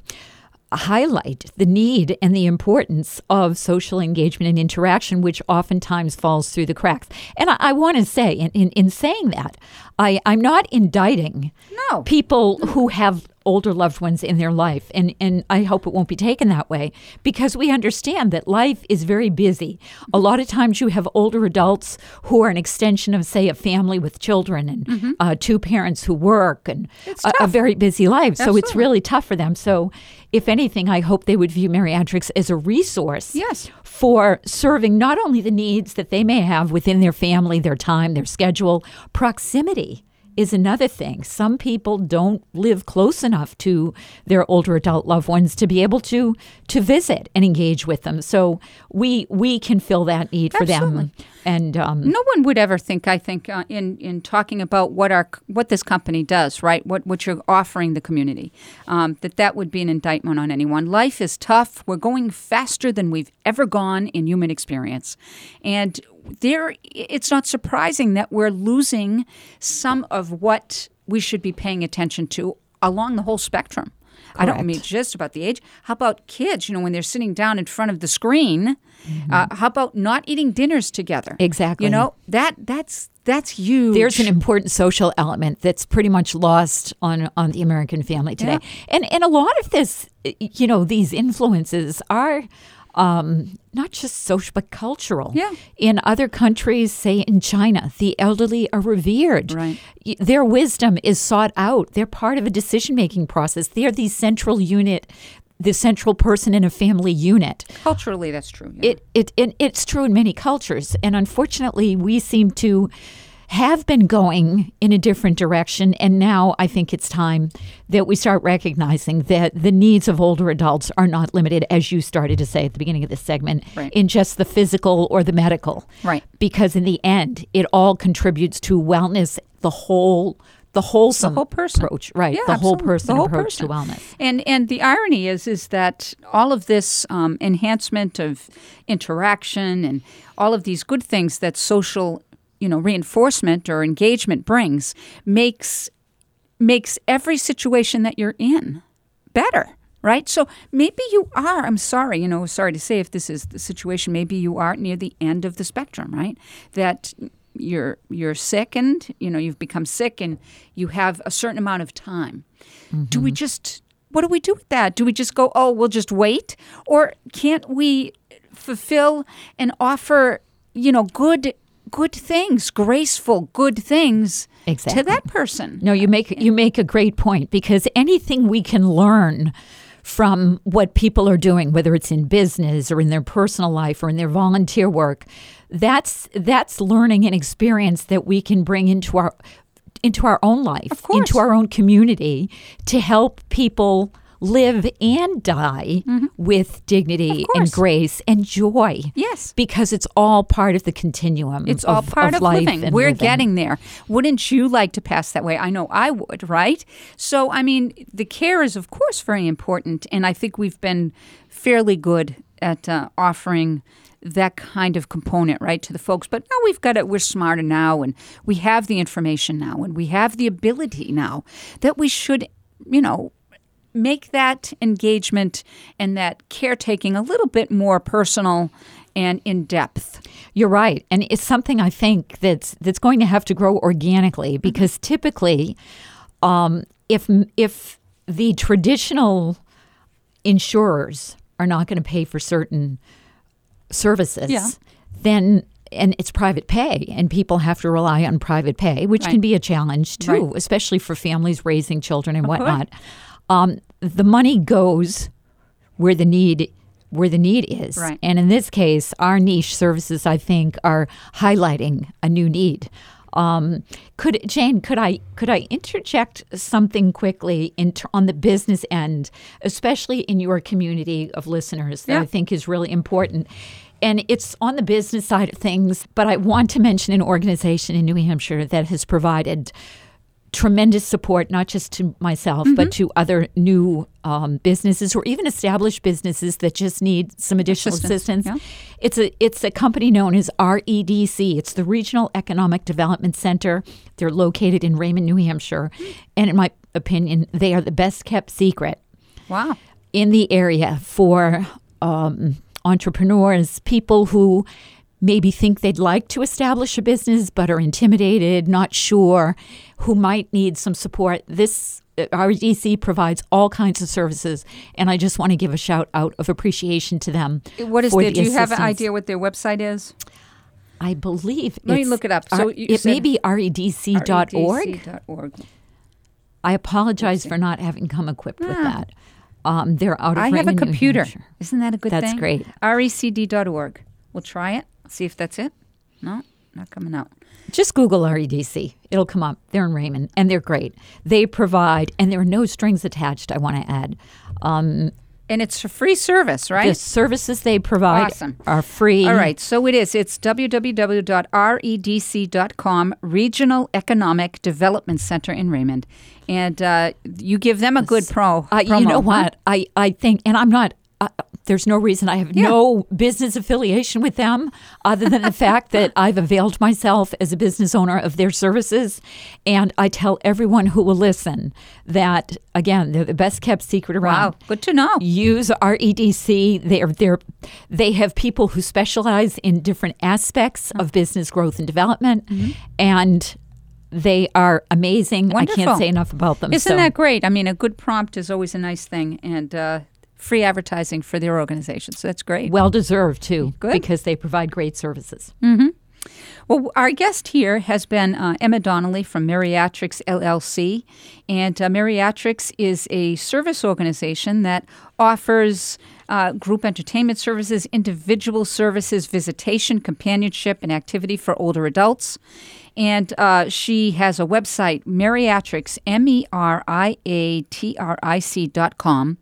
[0.75, 6.65] highlight the need and the importance of social engagement and interaction, which oftentimes falls through
[6.65, 7.07] the cracks.
[7.37, 9.57] And I, I want to say, in, in, in saying that,
[9.99, 11.51] I, I'm not indicting
[11.91, 12.03] no.
[12.03, 14.91] people who have older loved ones in their life.
[14.93, 16.91] And, and I hope it won't be taken that way
[17.23, 19.79] because we understand that life is very busy.
[20.13, 23.53] A lot of times you have older adults who are an extension of, say, a
[23.53, 25.11] family with children and mm-hmm.
[25.19, 26.87] uh, two parents who work and
[27.23, 28.33] a, a, very busy life.
[28.33, 28.61] Absolutely.
[28.61, 29.55] So it's really tough for them.
[29.55, 29.91] So,
[30.31, 33.69] if anything, I hope they would view Meriatrics as a resource yes.
[33.83, 38.15] for serving not only the needs that they may have within their family, their time,
[38.15, 38.83] their schedule,
[39.13, 40.03] proximity
[40.35, 41.23] is another thing.
[41.23, 43.93] Some people don't live close enough to
[44.25, 46.35] their older adult loved ones to be able to
[46.67, 48.21] to visit and engage with them.
[48.21, 48.59] So
[48.91, 50.95] we we can fill that need for Absolutely.
[50.95, 51.11] them.
[51.45, 55.11] And um, no one would ever think, I think, uh, in in talking about what
[55.11, 56.85] our what this company does, right?
[56.85, 58.51] What what you're offering the community,
[58.87, 60.85] um, that that would be an indictment on anyone.
[60.85, 61.83] Life is tough.
[61.85, 65.17] We're going faster than we've ever gone in human experience,
[65.63, 65.99] and
[66.41, 69.25] there it's not surprising that we're losing
[69.59, 73.91] some of what we should be paying attention to along the whole spectrum.
[74.33, 74.41] Correct.
[74.41, 75.61] I don't mean just about the age.
[75.83, 76.67] How about kids?
[76.67, 79.33] You know, when they're sitting down in front of the screen, mm-hmm.
[79.33, 81.35] uh, how about not eating dinners together?
[81.39, 81.85] Exactly.
[81.85, 83.95] You know that that's that's huge.
[83.95, 88.59] There's an important social element that's pretty much lost on on the American family today,
[88.61, 88.85] yeah.
[88.95, 90.09] and and a lot of this,
[90.39, 92.43] you know, these influences are
[92.95, 95.31] um, not just social but cultural.
[95.33, 95.53] Yeah.
[95.77, 99.51] In other countries, say in China, the elderly are revered.
[99.51, 99.79] Right.
[100.19, 101.93] Their wisdom is sought out.
[101.93, 103.67] They're part of a decision making process.
[103.67, 105.07] They're the central unit
[105.59, 107.63] the central person in a family unit.
[107.83, 108.73] Culturally, that's true.
[108.75, 108.91] Yeah.
[108.91, 110.95] It, it, it, it's true in many cultures.
[111.01, 112.89] And unfortunately, we seem to
[113.53, 115.93] have been going in a different direction.
[115.95, 117.51] And now I think it's time
[117.87, 122.01] that we start recognizing that the needs of older adults are not limited, as you
[122.01, 123.93] started to say at the beginning of this segment, right.
[123.93, 125.87] in just the physical or the medical.
[126.03, 126.23] Right.
[126.39, 130.39] Because in the end, it all contributes to wellness, the whole
[130.71, 132.33] the wholesome the whole person approach, right?
[132.33, 132.83] Yeah, the absolutely.
[132.83, 133.67] whole person the whole approach person.
[133.67, 134.15] to wellness.
[134.19, 138.49] And and the irony is is that all of this um, enhancement of
[138.87, 140.01] interaction and
[140.39, 142.23] all of these good things that social
[142.63, 144.95] you know reinforcement or engagement brings
[145.25, 145.89] makes
[146.59, 148.81] makes every situation that you're in
[149.33, 153.29] better right so maybe you are i'm sorry you know sorry to say if this
[153.29, 156.37] is the situation maybe you are near the end of the spectrum right
[156.71, 157.13] that
[157.53, 160.39] you're you're sick and you know you've become sick and
[160.73, 162.45] you have a certain amount of time
[162.87, 163.03] mm-hmm.
[163.05, 163.35] do we mm-hmm.
[163.35, 166.55] just what do we do with that do we just go oh we'll just wait
[166.87, 168.13] or can't we
[168.53, 169.25] fulfill
[169.59, 170.39] and offer
[170.73, 171.53] you know good
[171.93, 175.03] good things, graceful, good things exactly.
[175.03, 175.79] to that person.
[175.81, 179.53] No, you make you make a great point because anything we can learn
[180.01, 184.09] from what people are doing, whether it's in business or in their personal life or
[184.09, 185.25] in their volunteer work,
[185.69, 189.35] that's that's learning and experience that we can bring into our
[190.01, 192.49] into our own life, into our own community
[192.87, 194.11] to help people
[194.43, 196.03] live and die
[196.35, 199.01] with dignity and grace and joy.
[199.15, 199.53] Yes.
[199.53, 201.67] Because it's all part of the continuum.
[201.67, 202.83] It's of, all part of, life living.
[202.83, 203.17] and We're living.
[203.17, 203.79] getting there.
[204.07, 205.57] Wouldn't you like to pass that way?
[205.57, 206.83] I know I would, right?
[207.15, 210.05] So, I mean, the care is, of course, very important.
[210.11, 211.13] And I think we've been
[211.47, 213.81] fairly good at uh, offering
[214.21, 216.27] that kind of component, right, to the folks.
[216.27, 218.13] But now we've got it, we're smarter now, and
[218.45, 221.43] we have the information now, and we have the ability now
[221.81, 222.47] that we should,
[222.89, 223.31] you know,
[223.93, 225.63] make that engagement
[225.99, 228.69] and that caretaking a little bit more personal
[229.15, 230.25] and in depth.
[230.53, 234.57] You're right, and it's something I think that's that's going to have to grow organically
[234.57, 235.77] because typically,
[236.41, 239.57] um, if if the traditional
[240.43, 242.97] insurers are not going to pay for certain
[243.91, 244.67] services, Yeah.
[245.21, 249.31] then and it's private pay, and people have to rely on private pay, which Right.
[249.33, 250.55] can be a challenge too, Right.
[250.55, 252.89] especially for families raising children and whatnot.
[253.53, 255.29] Um, the money goes
[255.97, 256.71] where the need
[257.09, 258.17] where the need is, Right.
[258.23, 262.89] and in this case, our niche services, I think, are highlighting a new need.
[263.33, 263.83] Um,
[264.17, 264.81] could Jane?
[264.81, 269.29] Could I could I interject something quickly in ter- on the business end,
[269.61, 272.21] especially in your community of listeners that Yeah.
[272.21, 273.45] I think is really important.
[274.01, 277.95] And it's on the business side of things, but I want to mention an organization
[277.95, 279.71] in New Hampshire that has provided
[280.53, 283.03] tremendous support, not just to myself, but Mm-hmm.
[283.05, 288.45] to other new um, businesses or even established businesses that just need some additional Assistance,
[288.45, 288.45] assistance.
[288.45, 288.97] yeah.
[289.01, 291.57] It's a it's a company known as REDC.
[291.57, 293.83] It's the Regional Economic Development Center.
[294.17, 295.91] They're located in Raymond, New Hampshire,
[296.37, 298.99] and in my opinion, they are the best kept secret
[299.49, 299.75] Wow.
[300.13, 301.65] in the area for
[302.01, 304.65] um, entrepreneurs, people who
[305.23, 309.55] maybe think they'd like to establish a business but are intimidated, not sure,
[309.99, 311.41] who might need some support.
[311.47, 314.65] This uh, RDC provides all kinds of services,
[314.95, 317.61] and I just want to give a shout out of appreciation to them.
[317.79, 320.13] What is their, the do you have an idea what their website is?
[320.99, 321.79] I believe.
[321.85, 322.47] Let me look it up.
[322.49, 324.51] So it may be redc.org.
[324.53, 325.53] REDC.org.
[326.65, 328.83] I apologize for not having come equipped with Ah.
[328.83, 329.09] that.
[329.65, 331.25] Um, they're out of I have a computer.
[331.59, 332.39] Isn't that a good That's thing?
[332.39, 332.67] That's great.
[332.81, 334.01] RECD.org.
[334.33, 334.85] We'll try it.
[335.13, 335.71] See if that's it.
[336.23, 336.41] No,
[336.73, 337.29] not coming out.
[337.71, 338.95] Just Google REDC.
[339.11, 339.59] It'll come up.
[339.71, 340.95] They're in Raymond, and they're great.
[341.23, 343.51] They provide, and there are no strings attached.
[343.51, 344.15] I want to add,
[344.63, 345.11] um,
[345.49, 346.87] And it's a free service, right?
[346.87, 348.57] the services they provide Awesome.
[348.65, 349.27] are free.
[349.27, 350.15] All right, so it is.
[350.15, 350.39] It's
[351.83, 356.07] www.redc.com, Regional Economic Development Center in Raymond.
[356.49, 358.67] And uh, you give them a good pro.
[358.71, 359.57] Uh, you know what?
[359.67, 360.93] I, I think, and I'm not.
[361.21, 361.27] Uh,
[361.65, 362.63] there's no reason I have Yeah.
[362.69, 364.69] no business affiliation with them
[365.05, 369.21] other than the fact that I've availed myself as a business owner of their services.
[369.65, 371.73] And I tell everyone who will listen
[372.05, 374.53] that, again, they're the best kept secret around.
[374.53, 375.17] Wow, good to know.
[375.21, 376.83] use REDC.
[376.83, 377.39] They're, they're,
[377.89, 382.49] they have people who specialize in different aspects of business growth and development,
[382.99, 383.55] and
[384.09, 385.55] they are amazing.
[385.55, 386.73] I can't say enough about them.
[386.73, 387.43] Isn't So- that great?
[387.45, 390.01] I mean, a good prompt is always a nice thing, and uh,
[390.43, 392.13] free advertising for their organization.
[392.13, 392.71] So that's great.
[392.71, 393.73] well deserved too?
[393.79, 393.93] Good.
[393.93, 395.53] because they provide great services.
[396.69, 401.03] Well, our guest here has been uh, Emma Donnelly from Meriatrics LLC.
[401.49, 404.85] And uh, Meriatrics is a service organization that
[405.19, 405.97] offers
[406.29, 412.37] uh, group entertainment services, individual services, visitation, companionship, and activity for older adults.
[412.95, 418.39] And uh, she has a website, Meriatrics, M E R I A T R I
[418.39, 419.37] C dot com,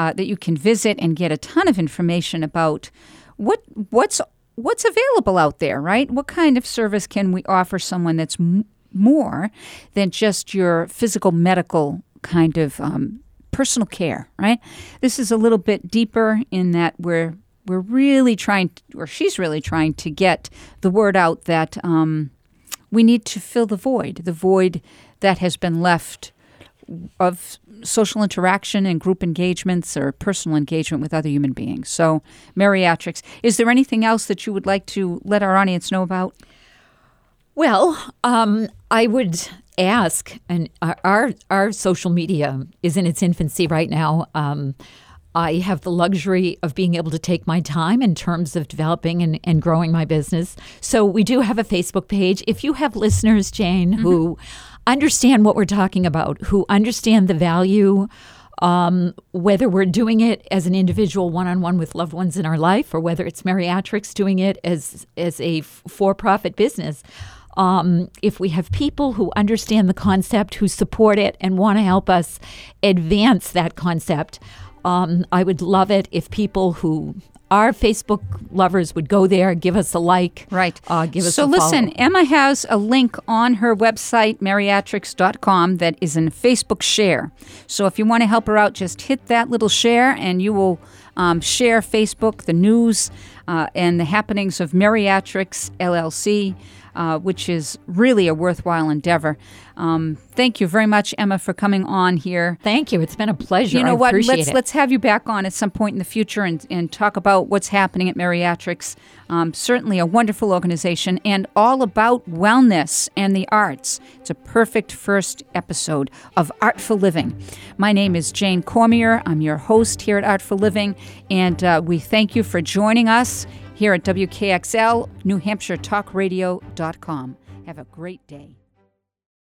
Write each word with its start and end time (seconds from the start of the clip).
uh, 0.00 0.14
that 0.14 0.26
you 0.26 0.34
can 0.34 0.56
visit 0.56 0.96
and 0.98 1.14
get 1.14 1.30
a 1.30 1.36
ton 1.36 1.68
of 1.68 1.78
information 1.78 2.42
about 2.42 2.90
what 3.36 3.62
what's 3.90 4.18
what's 4.54 4.86
available 4.86 5.36
out 5.36 5.58
there, 5.58 5.78
right? 5.78 6.10
What 6.10 6.26
kind 6.26 6.56
of 6.56 6.64
service 6.64 7.06
can 7.06 7.32
we 7.32 7.44
offer 7.44 7.78
someone 7.78 8.16
that's 8.16 8.40
m- 8.40 8.64
more 8.94 9.50
than 9.92 10.10
just 10.10 10.54
your 10.54 10.86
physical 10.86 11.32
medical 11.32 12.02
kind 12.22 12.56
of 12.56 12.80
um, 12.80 13.20
personal 13.50 13.84
care, 13.84 14.30
right? 14.38 14.58
This 15.02 15.18
is 15.18 15.30
a 15.30 15.36
little 15.36 15.58
bit 15.58 15.90
deeper 15.90 16.40
in 16.50 16.70
that 16.70 16.94
we're 16.98 17.36
we're 17.66 17.80
really 17.80 18.36
trying, 18.36 18.70
or 18.94 19.06
she's 19.06 19.38
really 19.38 19.60
trying 19.60 19.92
to 19.94 20.10
get 20.10 20.48
the 20.80 20.90
word 20.90 21.14
out 21.14 21.44
that 21.44 21.76
um, 21.84 22.30
we 22.90 23.02
need 23.02 23.26
to 23.26 23.38
fill 23.38 23.66
the 23.66 23.76
void, 23.76 24.22
the 24.24 24.32
void 24.32 24.80
that 25.20 25.38
has 25.38 25.58
been 25.58 25.82
left 25.82 26.32
of 27.18 27.58
social 27.82 28.22
interaction 28.22 28.86
and 28.86 29.00
group 29.00 29.22
engagements 29.22 29.96
or 29.96 30.12
personal 30.12 30.56
engagement 30.56 31.02
with 31.02 31.14
other 31.14 31.28
human 31.28 31.52
beings. 31.52 31.88
So, 31.88 32.22
Meriatrics. 32.56 33.22
Is 33.42 33.56
there 33.56 33.70
anything 33.70 34.04
else 34.04 34.26
that 34.26 34.46
you 34.46 34.52
would 34.52 34.66
like 34.66 34.86
to 34.86 35.20
let 35.24 35.42
our 35.42 35.56
audience 35.56 35.90
know 35.90 36.02
about? 36.02 36.34
Well, 37.54 38.12
um, 38.24 38.68
I 38.90 39.06
would 39.06 39.48
ask, 39.76 40.36
and 40.48 40.68
our, 40.82 40.96
our 41.04 41.32
our 41.50 41.72
social 41.72 42.10
media 42.10 42.66
is 42.82 42.96
in 42.96 43.06
its 43.06 43.22
infancy 43.22 43.66
right 43.66 43.90
now. 43.90 44.26
Um, 44.34 44.74
I 45.34 45.54
have 45.54 45.82
the 45.82 45.92
luxury 45.92 46.58
of 46.62 46.74
being 46.74 46.96
able 46.96 47.10
to 47.12 47.18
take 47.18 47.46
my 47.46 47.60
time 47.60 48.02
in 48.02 48.14
terms 48.16 48.56
of 48.56 48.66
developing 48.66 49.22
and, 49.22 49.38
and 49.44 49.62
growing 49.62 49.92
my 49.92 50.04
business. 50.04 50.56
So 50.80 51.04
we 51.04 51.22
do 51.22 51.40
have 51.40 51.58
a 51.58 51.64
Facebook 51.64 52.08
page. 52.08 52.42
If 52.48 52.64
you 52.64 52.72
have 52.72 52.96
listeners, 52.96 53.50
Jane, 53.50 53.92
who 53.92 54.36
understand 54.86 55.44
what 55.44 55.56
we're 55.56 55.64
talking 55.64 56.06
about, 56.06 56.40
who 56.42 56.66
understand 56.68 57.28
the 57.28 57.34
value 57.34 58.08
um, 58.60 59.14
whether 59.32 59.68
we're 59.68 59.86
doing 59.86 60.20
it 60.20 60.46
as 60.50 60.66
an 60.66 60.74
individual 60.74 61.30
one-on-one 61.30 61.78
with 61.78 61.94
loved 61.94 62.12
ones 62.12 62.36
in 62.36 62.44
our 62.44 62.58
life 62.58 62.92
or 62.92 63.00
whether 63.00 63.24
it's 63.24 63.42
Meriatrics 63.42 64.12
doing 64.12 64.38
it 64.38 64.58
as 64.62 65.06
as 65.16 65.40
a 65.40 65.62
for-profit 65.62 66.56
business. 66.56 67.02
Um, 67.56 68.10
if 68.22 68.38
we 68.38 68.50
have 68.50 68.70
people 68.70 69.14
who 69.14 69.32
understand 69.34 69.88
the 69.88 69.94
concept, 69.94 70.56
who 70.56 70.68
support 70.68 71.18
it, 71.18 71.36
and 71.40 71.58
want 71.58 71.78
to 71.78 71.82
help 71.82 72.08
us 72.08 72.38
advance 72.82 73.50
that 73.52 73.74
concept, 73.74 74.38
um, 74.84 75.26
I 75.32 75.42
would 75.42 75.60
love 75.60 75.90
it 75.90 76.08
if 76.12 76.30
people 76.30 76.74
who 76.74 77.16
our 77.50 77.72
Facebook 77.72 78.22
lovers 78.52 78.94
would 78.94 79.08
go 79.08 79.26
there, 79.26 79.54
give 79.54 79.76
us 79.76 79.92
a 79.94 79.98
like, 79.98 80.46
right? 80.50 80.80
Uh, 80.86 81.06
give 81.06 81.22
us 81.24 81.30
a 81.30 81.32
so 81.32 81.44
listen. 81.46 81.86
follow. 81.86 81.96
Emma 81.96 82.24
has 82.24 82.64
a 82.68 82.76
link 82.76 83.16
on 83.26 83.54
her 83.54 83.74
website, 83.74 84.38
meriatrics.com, 84.38 85.78
that 85.78 85.96
is 86.00 86.16
in 86.16 86.30
Facebook 86.30 86.82
share. 86.82 87.32
So 87.66 87.86
if 87.86 87.98
you 87.98 88.04
want 88.04 88.22
to 88.22 88.26
help 88.26 88.46
her 88.46 88.56
out, 88.56 88.74
just 88.74 89.02
hit 89.02 89.26
that 89.26 89.50
little 89.50 89.68
share, 89.68 90.12
and 90.12 90.40
you 90.40 90.52
will 90.52 90.78
um, 91.16 91.40
share 91.40 91.80
Facebook, 91.80 92.42
the 92.42 92.52
news, 92.52 93.10
uh, 93.48 93.66
and 93.74 93.98
the 93.98 94.04
happenings 94.04 94.60
of 94.60 94.70
Meriatrics 94.70 95.70
LLC 95.80 96.54
uh, 96.94 97.18
which 97.18 97.48
is 97.48 97.78
really 97.86 98.28
a 98.28 98.34
worthwhile 98.34 98.90
endeavor. 98.90 99.36
Um, 99.76 100.16
thank 100.32 100.60
you 100.60 100.66
very 100.66 100.86
much, 100.86 101.14
Emma, 101.16 101.38
for 101.38 101.54
coming 101.54 101.84
on 101.84 102.18
here. 102.18 102.58
Thank 102.62 102.92
you. 102.92 103.00
It's 103.00 103.16
been 103.16 103.30
a 103.30 103.34
pleasure. 103.34 103.78
You 103.78 103.84
know 103.84 103.92
I 103.92 103.94
what? 103.94 104.14
Let's 104.14 104.48
it. 104.48 104.54
let's 104.54 104.72
have 104.72 104.92
you 104.92 104.98
back 104.98 105.28
on 105.28 105.46
at 105.46 105.54
some 105.54 105.70
point 105.70 105.94
in 105.94 105.98
the 105.98 106.04
future 106.04 106.42
and, 106.42 106.66
and 106.70 106.92
talk 106.92 107.16
about 107.16 107.48
what's 107.48 107.68
happening 107.68 108.08
at 108.08 108.16
Meriatrics. 108.16 108.96
Um, 109.30 109.54
certainly 109.54 109.98
a 109.98 110.04
wonderful 110.04 110.52
organization 110.52 111.18
and 111.24 111.46
all 111.56 111.82
about 111.82 112.28
wellness 112.28 113.08
and 113.16 113.34
the 113.34 113.48
arts. 113.50 114.00
It's 114.16 114.28
a 114.28 114.34
perfect 114.34 114.92
first 114.92 115.42
episode 115.54 116.10
of 116.36 116.52
Artful 116.60 116.98
Living. 116.98 117.40
My 117.78 117.92
name 117.92 118.14
is 118.14 118.32
Jane 118.32 118.62
Cormier. 118.62 119.22
I'm 119.24 119.40
your 119.40 119.56
host 119.56 120.02
here 120.02 120.18
at 120.18 120.24
Artful 120.24 120.58
Living, 120.58 120.94
and 121.30 121.62
uh, 121.64 121.80
we 121.82 121.98
thank 121.98 122.36
you 122.36 122.42
for 122.42 122.60
joining 122.60 123.08
us 123.08 123.46
here 123.80 123.94
at 123.94 124.04
WKXL, 124.04 125.08
New 125.24 125.38
Hampshire 125.38 125.78
Talk 125.78 126.12
Radio.com. 126.12 127.36
Have 127.64 127.78
a 127.78 127.84
great 127.84 128.24
day. 128.26 128.59